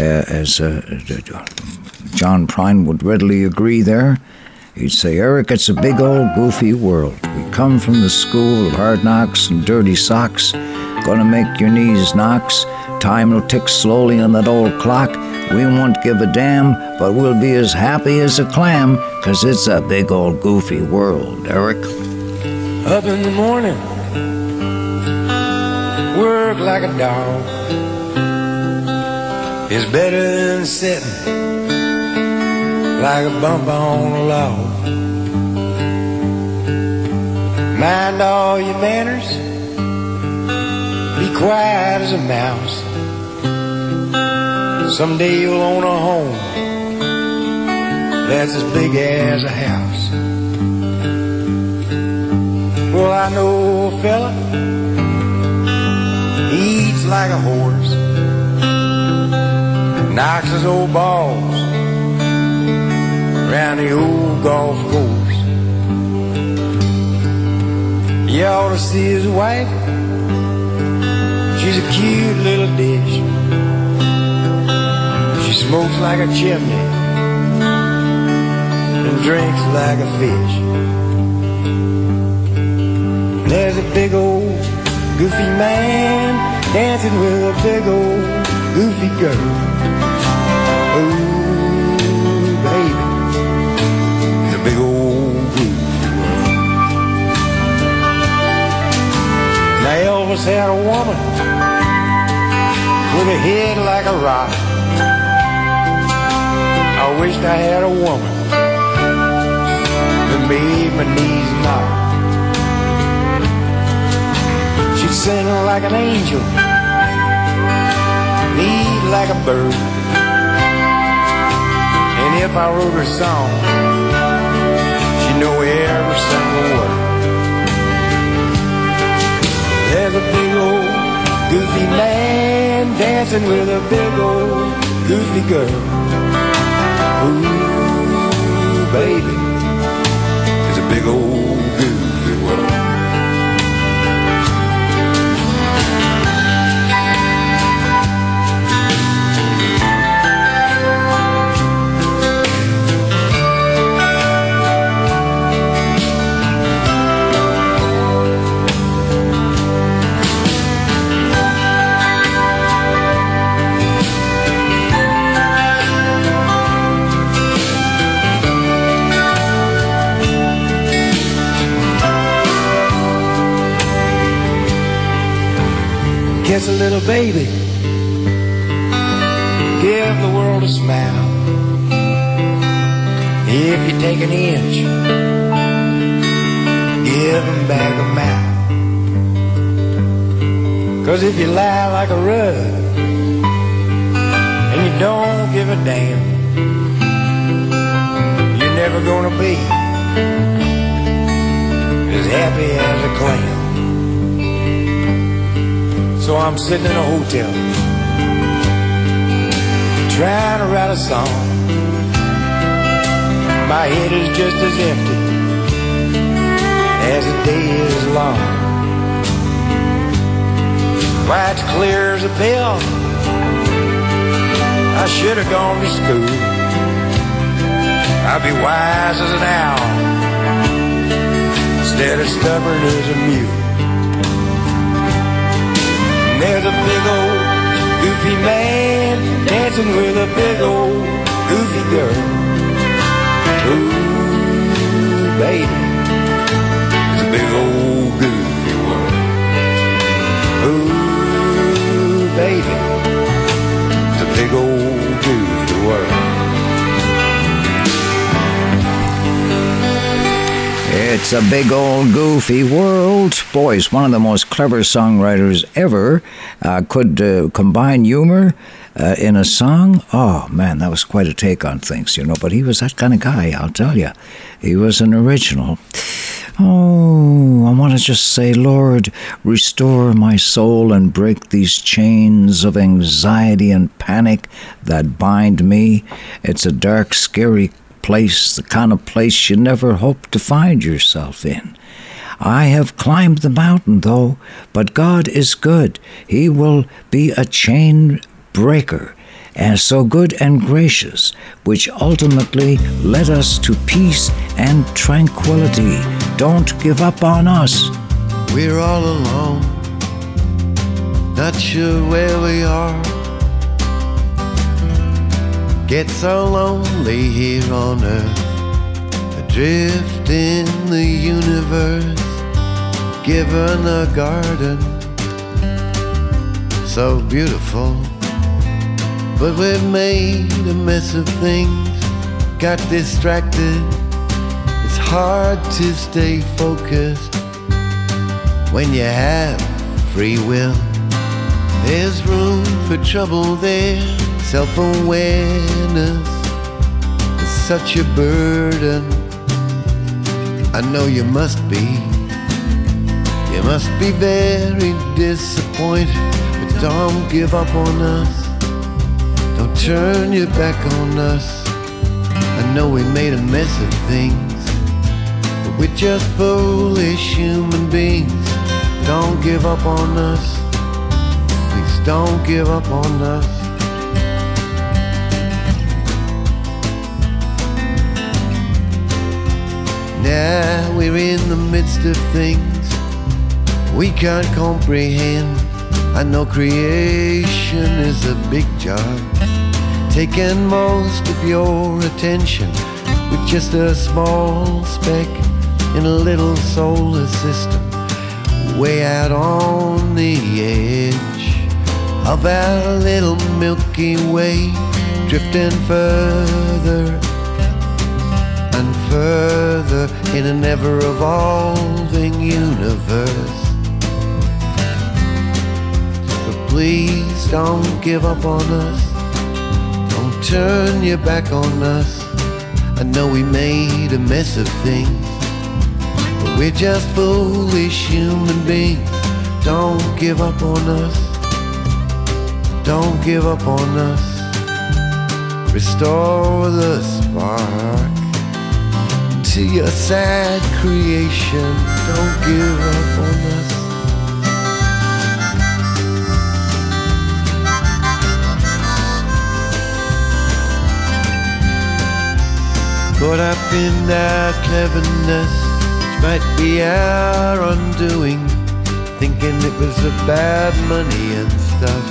[0.00, 0.82] Uh, as uh,
[2.14, 4.18] John Prine would readily agree there.
[4.76, 7.18] He'd say, Eric, it's a big old goofy world.
[7.36, 10.52] We come from the school of hard knocks and dirty socks.
[10.52, 12.64] Gonna make your knees knocks.
[13.00, 15.25] Time will tick slowly on that old clock.
[15.54, 19.66] We won't give a damn, but we'll be as happy as a clam, 'cause it's
[19.68, 21.78] a big old goofy world, Eric.
[22.86, 23.78] Up in the morning,
[26.18, 27.42] work like a dog.
[29.70, 31.16] It's better than sitting
[33.02, 34.58] like a bump on a log.
[37.78, 39.28] Mind all your manners,
[41.18, 42.95] be quiet as a mouse.
[44.90, 46.32] Someday you'll own a home
[48.28, 50.10] that's as big as a house.
[52.94, 54.32] Well, I know a fella,
[56.50, 57.90] he eats like a horse,
[60.14, 61.54] knocks his old balls
[63.50, 65.38] around the old golf course.
[68.30, 69.68] You ought to see his wife,
[71.60, 73.35] she's a cute little dish
[75.68, 76.82] smokes like a chimney
[79.08, 80.54] and drinks like a fish.
[83.50, 84.58] There's a big old
[85.18, 86.34] goofy man
[86.72, 89.46] dancing with a big old goofy girl.
[91.00, 91.26] Ooh,
[92.68, 93.04] baby,
[94.52, 95.34] the big old.
[99.82, 101.18] Now Elvis had a woman
[103.16, 104.65] with a head like a rock.
[107.16, 108.34] I wished I had a woman
[110.28, 111.88] that made my knees knock.
[114.98, 116.44] She'd sing like an angel,
[118.60, 119.72] lead like a bird.
[122.20, 123.48] And if I wrote her song,
[125.22, 126.96] she'd know every single word.
[129.88, 130.84] There's a big old
[131.48, 134.68] goofy man dancing with a big old
[135.08, 135.95] goofy girl.
[137.18, 139.36] Ooh, baby,
[140.68, 141.65] it's a big old
[176.46, 177.46] Kiss a little baby.
[179.82, 181.26] Give the world a smile.
[183.48, 184.76] If you take an inch,
[187.04, 188.46] give him back a mile.
[191.04, 192.54] Cause if you lie like a rug
[194.70, 196.22] and you don't give a damn,
[198.60, 199.56] you're never gonna be
[202.14, 203.55] as happy as a clam.
[206.26, 207.52] So I'm sitting in a hotel
[210.18, 211.28] trying to write a song.
[213.68, 215.18] My head is just as empty
[217.14, 218.40] as the day is long.
[221.28, 222.80] Why, it's clear as a bell.
[224.98, 226.28] I should have gone to school.
[228.26, 229.80] I'd be wise as an owl
[231.78, 233.65] instead of stubborn as a mule.
[236.36, 237.40] And there's a big old
[238.02, 241.00] goofy man dancing with a big old
[241.48, 242.12] goofy girl.
[243.72, 244.05] Ooh,
[261.28, 263.34] It's a big old goofy world.
[263.52, 266.22] Boys, one of the most clever songwriters ever
[266.62, 268.54] uh, could uh, combine humor
[268.94, 270.04] uh, in a song.
[270.12, 272.36] Oh, man, that was quite a take on things, you know.
[272.40, 274.10] But he was that kind of guy, I'll tell you.
[274.60, 275.78] He was an original.
[276.60, 279.12] Oh, I want to just say, Lord,
[279.42, 284.46] restore my soul and break these chains of anxiety and panic
[284.84, 286.04] that bind me.
[286.44, 287.72] It's a dark, scary
[288.06, 291.76] place, the kind of place you never hoped to find yourself in.
[292.38, 294.38] I have climbed the mountain, though,
[294.72, 295.98] but God is good.
[296.28, 298.20] He will be a chain
[298.52, 299.16] breaker,
[299.56, 301.32] and so good and gracious,
[301.64, 305.98] which ultimately led us to peace and tranquility.
[306.36, 307.90] Don't give up on us.
[308.54, 309.62] We're all alone,
[311.34, 313.25] not sure where we are.
[315.86, 322.26] Get so lonely here on earth, adrift in the universe,
[323.24, 324.78] given a garden
[326.96, 327.94] so beautiful.
[329.38, 331.88] But we've made a mess of things,
[332.58, 333.80] got distracted.
[334.84, 337.34] It's hard to stay focused
[338.72, 339.60] when you have
[340.14, 340.74] free will.
[341.84, 344.02] There's room for trouble there,
[344.46, 346.28] self awareness
[347.42, 349.02] is such a burden.
[350.72, 351.82] I know you must be,
[353.52, 356.14] you must be very disappointed,
[356.60, 358.46] but don't give up on us.
[359.58, 361.66] Don't turn your back on us.
[362.60, 364.60] I know we made a mess of things,
[365.64, 368.46] but we're just foolish human beings.
[369.08, 370.46] Don't give up on us.
[371.72, 373.55] Please don't give up on us.
[380.26, 382.84] Now we're in the midst of things
[383.94, 385.56] we can't comprehend.
[386.16, 389.20] I know creation is a big job,
[390.10, 392.68] taking most of your attention.
[393.30, 395.28] with just a small speck
[395.96, 397.80] in a little solar system,
[398.80, 401.68] way out on the edge
[402.26, 404.72] of our little Milky Way,
[405.28, 407.20] drifting further
[409.16, 410.06] further
[410.36, 413.60] in an ever evolving universe.
[416.44, 419.00] But please don't give up on us,
[420.12, 422.10] don't turn your back on us.
[423.00, 425.26] I know we made a mess of things,
[426.40, 429.10] but we're just foolish human beings.
[429.64, 431.16] Don't give up on us,
[432.84, 434.24] don't give up on us.
[435.72, 438.15] Restore the spark
[439.56, 441.72] to your sad creation.
[442.12, 443.70] Don't give up on us.
[453.18, 455.52] Caught up in our cleverness,
[456.04, 458.46] which might be our undoing.
[459.18, 462.04] Thinking it was about money and stuff.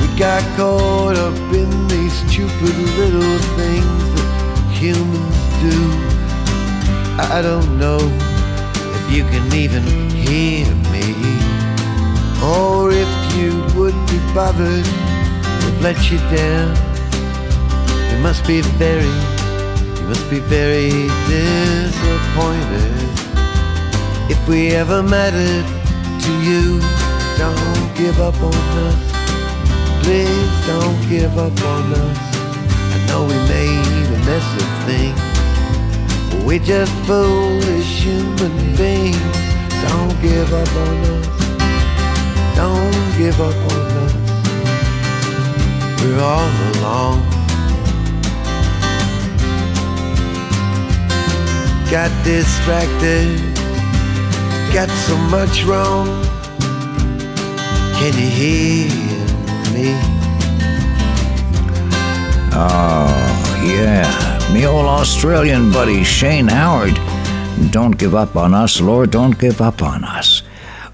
[0.00, 4.30] We got caught up in these stupid little things that
[4.72, 6.15] humans do.
[7.18, 11.14] I don't know if you can even hear me,
[12.44, 14.86] or if you would be bothered.
[15.64, 16.76] We've let you down.
[18.12, 19.16] You must be very,
[19.96, 20.90] you must be very
[21.26, 22.92] disappointed.
[24.30, 25.66] If we ever mattered
[26.20, 26.80] to you,
[27.38, 28.54] don't give up on
[28.86, 29.00] us.
[30.04, 32.18] Please don't give up on us.
[32.92, 35.25] I know we made a mess of things.
[36.44, 39.16] We're just foolish human beings.
[39.88, 41.26] Don't give up on us.
[42.56, 44.14] Don't give up on us.
[46.00, 47.20] We're all alone.
[51.90, 53.28] Got distracted.
[54.72, 56.06] Got so much wrong.
[57.98, 58.90] Can you hear
[59.72, 59.88] me?
[62.52, 63.08] Oh,
[63.64, 64.25] yeah.
[64.52, 66.94] Me old Australian buddy Shane Howard.
[67.72, 69.10] Don't give up on us, Lord.
[69.10, 70.42] Don't give up on us.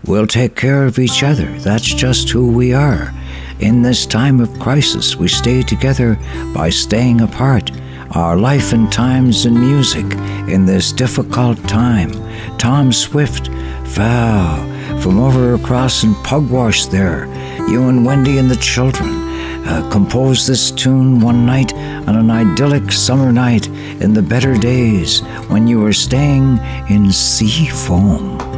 [0.04, 1.46] We'll take care of each other.
[1.58, 3.12] That's just who we are.
[3.60, 6.18] In this time of crisis, we stay together
[6.54, 7.70] by staying apart.
[8.12, 10.06] Our life and times in music
[10.48, 12.12] in this difficult time.
[12.58, 14.56] Thom Swift, Val,
[15.00, 17.26] from over across in Pugwash there.
[17.68, 19.21] You and Wendy and the children
[19.64, 21.72] uh, composed this tune one night
[22.08, 23.68] on an idyllic summer night
[24.00, 26.58] in the better days when you were staying
[26.88, 28.51] in Seafoam.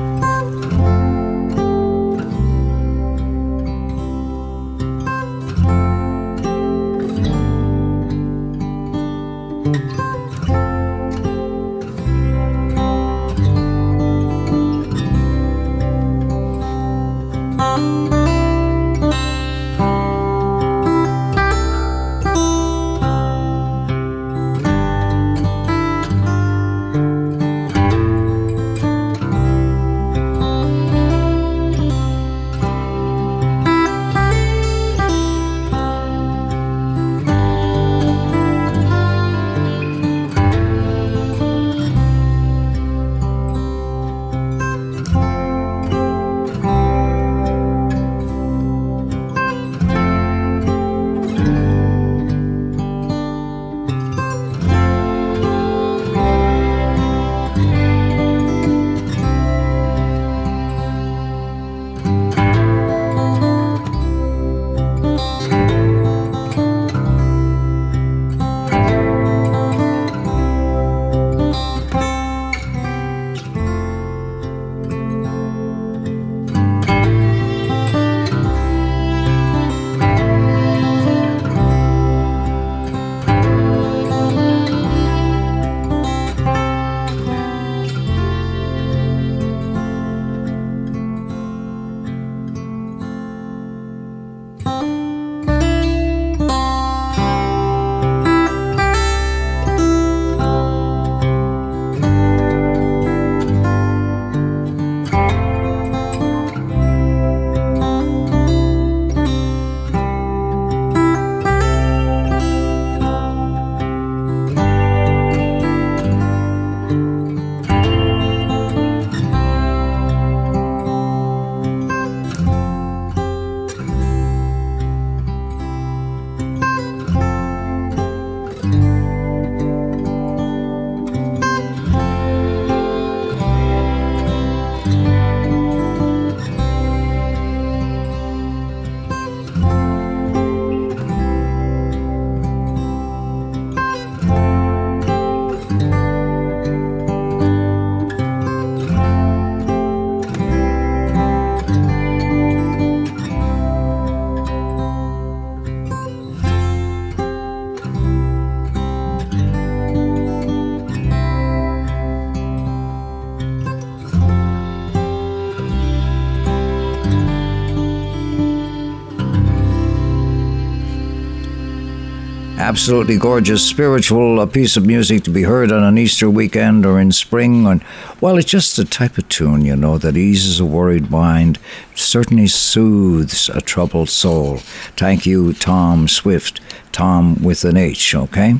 [172.74, 177.12] Absolutely gorgeous spiritual piece of music to be heard on an Easter weekend or in
[177.12, 177.68] spring.
[177.68, 177.84] And
[178.20, 181.60] well, it's just the type of tune, you know, that eases a worried mind,
[181.94, 184.56] certainly soothes a troubled soul.
[184.96, 186.60] Thank you, Thom Swift.
[186.90, 188.56] Tom with an H, okay?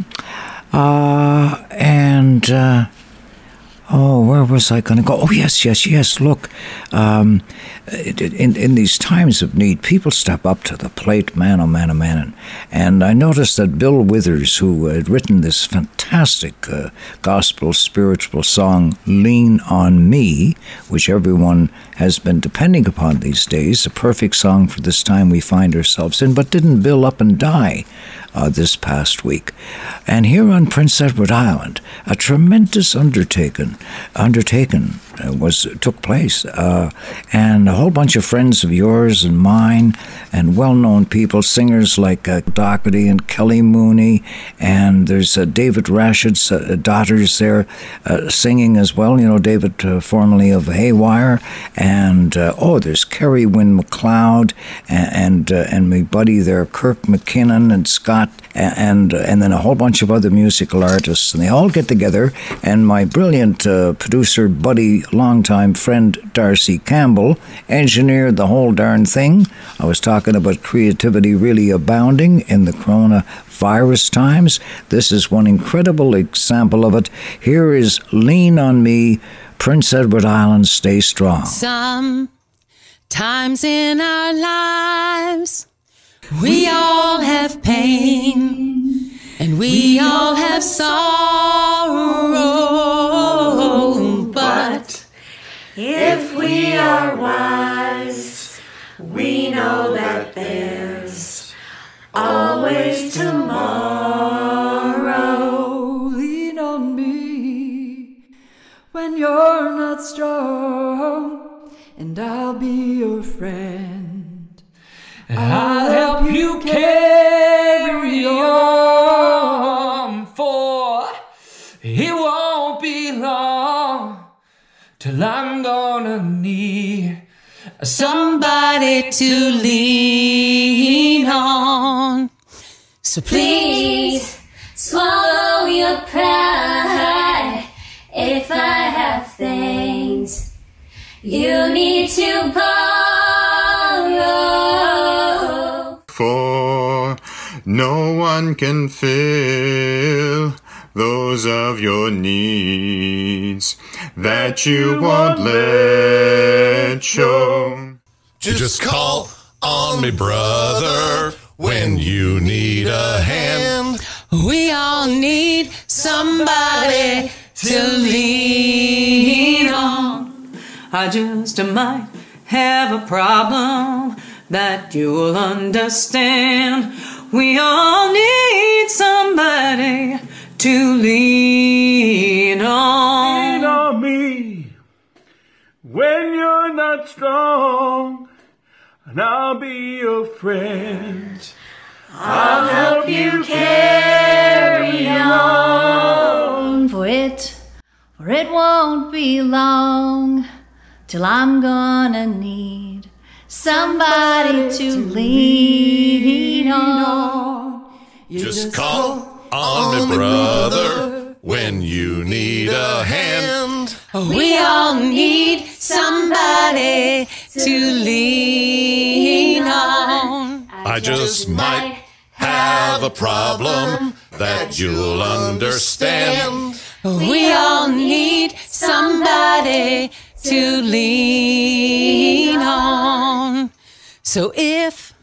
[0.72, 2.48] Uh, and.
[2.48, 2.86] Uh,
[3.96, 5.20] Oh, where was I going to go?
[5.20, 6.18] Oh, yes, yes, yes.
[6.18, 6.50] Look,
[6.92, 7.42] um,
[7.92, 11.92] in in these times of need, people step up to the plate, man, oh man,
[11.92, 12.34] oh man.
[12.72, 16.90] And I noticed that Bill Withers, who had written this fantastic uh,
[17.22, 20.56] gospel spiritual song, "Lean on Me,"
[20.88, 25.38] which everyone has been depending upon these days, a perfect song for this time we
[25.38, 26.34] find ourselves in.
[26.34, 27.84] But didn't Bill up and die?
[28.34, 29.52] uh, this past week.
[30.06, 33.78] And here on Prince Edward Island, a tremendous undertaken
[34.14, 36.90] undertaken uh, was took place, uh,
[37.32, 39.94] and a whole bunch of friends of yours and mine,
[40.32, 44.22] and well-known people, singers like uh, Doherty and Kelly Mooney,
[44.58, 47.66] and there's uh, David Rashid's uh, daughters there
[48.04, 49.20] uh, singing as well.
[49.20, 51.40] You know, David, formerly of Haywire,
[51.76, 54.52] and oh, there's Kerry Wynn McLeod,
[54.88, 59.74] and and, and my buddy there, Kirk McKinnon and Scott and and then a whole
[59.74, 62.32] bunch of other musical artists, and they all get together.
[62.62, 69.46] And my brilliant uh, producer, buddy, longtime friend Darcy Campbell engineered the whole darn thing.
[69.78, 74.60] I was talking about creativity really abounding in the coronavirus times.
[74.88, 77.10] This is one incredible example of it.
[77.40, 79.20] Here is "Lean on Me."
[79.56, 81.46] Prince Edward Island, stay strong.
[81.46, 82.28] Some
[83.08, 85.68] times in our lives
[86.42, 90.92] we all have pain and we all have sorrow,
[94.32, 95.04] but
[95.76, 98.60] If we are wise,
[98.96, 101.52] we know that there's
[102.14, 104.54] always tomorrow.
[106.14, 108.18] Lean on me
[108.92, 114.13] when you're not strong, and I'll be your friend.
[115.28, 121.08] I'll help you carry on, for
[121.82, 124.24] it won't be long
[124.98, 127.22] till I'm gonna need
[127.82, 132.30] somebody to lean on.
[133.00, 134.38] So Please
[134.74, 137.64] swallow your pride.
[138.16, 140.52] If I have things
[141.22, 144.53] you need to borrow.
[147.66, 150.54] No one can fill
[150.94, 153.76] those of your needs
[154.16, 157.96] that you won't let show.
[158.38, 159.30] Just call
[159.62, 163.98] on me, brother, when you need a hand.
[164.30, 170.52] We all need somebody to lean on.
[170.92, 172.08] I just might
[172.44, 174.16] have a problem
[174.50, 176.92] that you'll understand.
[177.34, 180.20] We all need somebody
[180.58, 183.54] to lean on.
[183.54, 184.66] Lean on me
[185.82, 188.28] when you're not strong,
[189.04, 191.40] and I'll be your friend.
[192.12, 196.88] I'll help you carry on.
[196.88, 197.60] For it,
[198.16, 200.46] for it won't be long
[201.08, 202.83] till I'm gonna need
[203.54, 207.84] somebody to lean on.
[208.28, 213.96] You Just call on me, brother, when you need a hand.
[214.12, 217.76] We all need somebody to
[218.08, 220.68] lean on.
[220.70, 222.02] I just might
[222.32, 226.80] have a problem that you'll understand.
[227.04, 230.10] We all need somebody
[230.44, 233.70] to lean on.
[234.22, 235.14] So if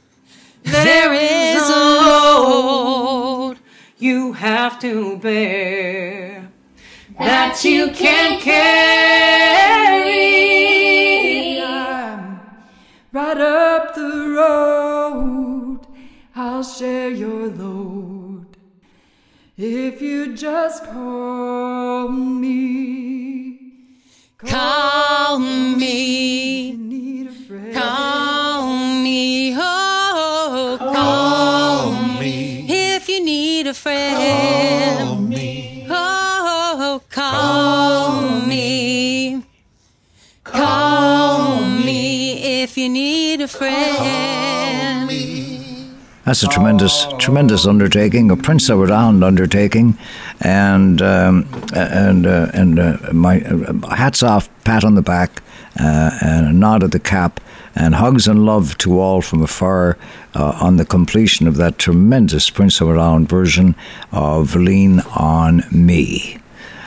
[0.64, 1.76] there is a
[2.06, 3.58] load
[3.98, 6.50] you have to bear
[7.20, 8.82] that you can't carry,
[13.14, 15.80] Right up the road,
[16.34, 18.46] I'll share your load.
[19.58, 23.21] If you just call me,
[24.46, 27.28] call me,
[27.74, 32.66] call me, oh, call me.
[32.70, 35.00] if you need a friend.
[35.00, 39.44] Call me, oh, call me,
[40.44, 44.21] call me if you need a friend.
[46.32, 49.98] That's a tremendous, tremendous undertaking, a Prince Edward Island undertaking,
[50.40, 51.46] and um,
[51.76, 55.44] and uh, and uh, my uh, hats off, pat on the back,
[55.78, 57.42] uh, and a nod of the cap,
[57.76, 59.98] and hugs and love to all from afar
[60.34, 63.76] uh, on the completion of that tremendous Prince Edward Island version
[64.14, 66.38] of "Lean on Me."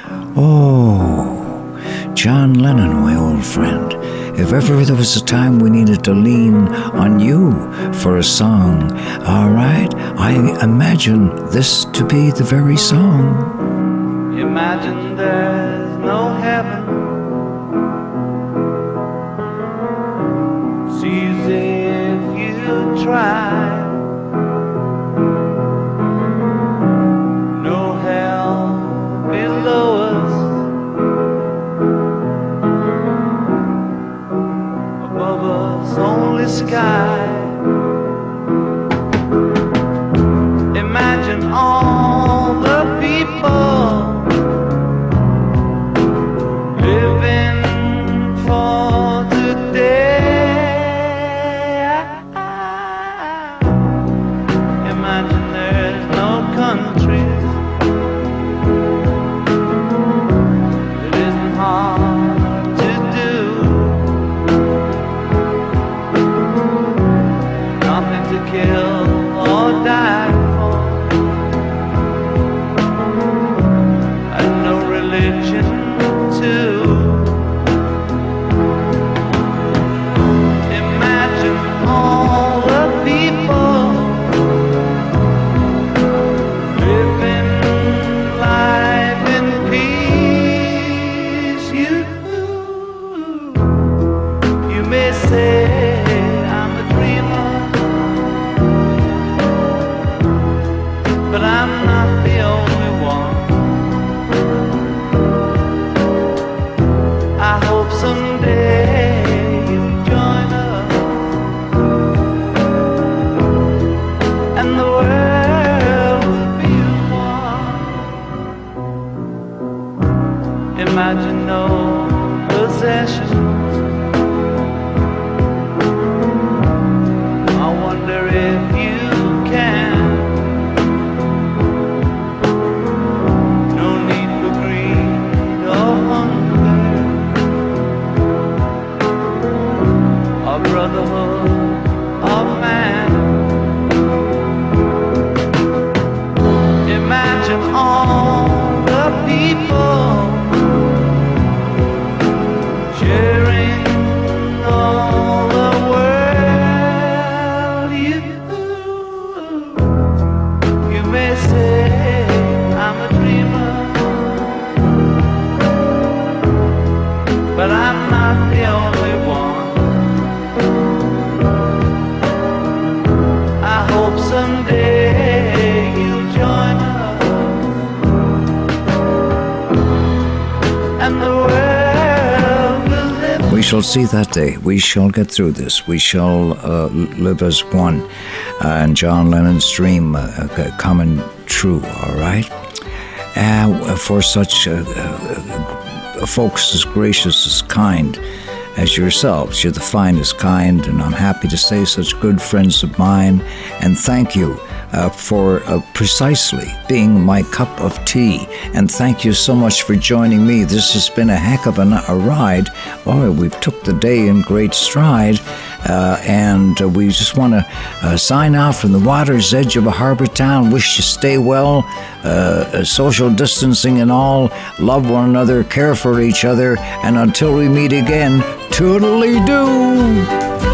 [0.08, 1.43] Oh,
[2.14, 3.92] John Lennon, my old friend.
[4.38, 7.52] If ever there was a time we needed to lean on you
[7.92, 8.92] for a song,
[9.26, 10.32] all right, I
[10.62, 14.38] imagine this to be the very song.
[14.38, 16.84] Imagine there's no heaven.
[21.04, 23.73] Easy if you try.
[36.74, 37.43] Sky.
[120.86, 123.63] Imagine no possessions.
[183.74, 184.56] Shall see that day.
[184.58, 185.84] We shall get through this.
[185.88, 186.86] We shall uh,
[187.18, 188.02] live as one.
[188.62, 192.48] Uh, and John Lennon's dream uh, uh, coming true, all right?
[193.34, 198.16] Uh, for such uh, uh, folks as gracious, as kind
[198.76, 199.64] as yourselves.
[199.64, 203.40] You're the finest kind, and I'm happy to say such good friends of mine.
[203.80, 204.56] And thank you
[204.94, 208.46] uh, for uh, precisely being my cup of tea.
[208.74, 210.62] And thank you so much for joining me.
[210.64, 212.68] This has been a heck of a, a ride.
[213.04, 215.40] Boy, we've took the day in great stride.
[215.86, 217.66] Uh, and uh, we just want to
[218.02, 220.70] uh, sign out from the water's edge of a harbor town.
[220.70, 221.84] Wish you stay well,
[222.22, 224.50] uh, social distancing and all.
[224.78, 228.40] Love one another, care for each other, and until we meet again,
[228.70, 230.73] toodly doo.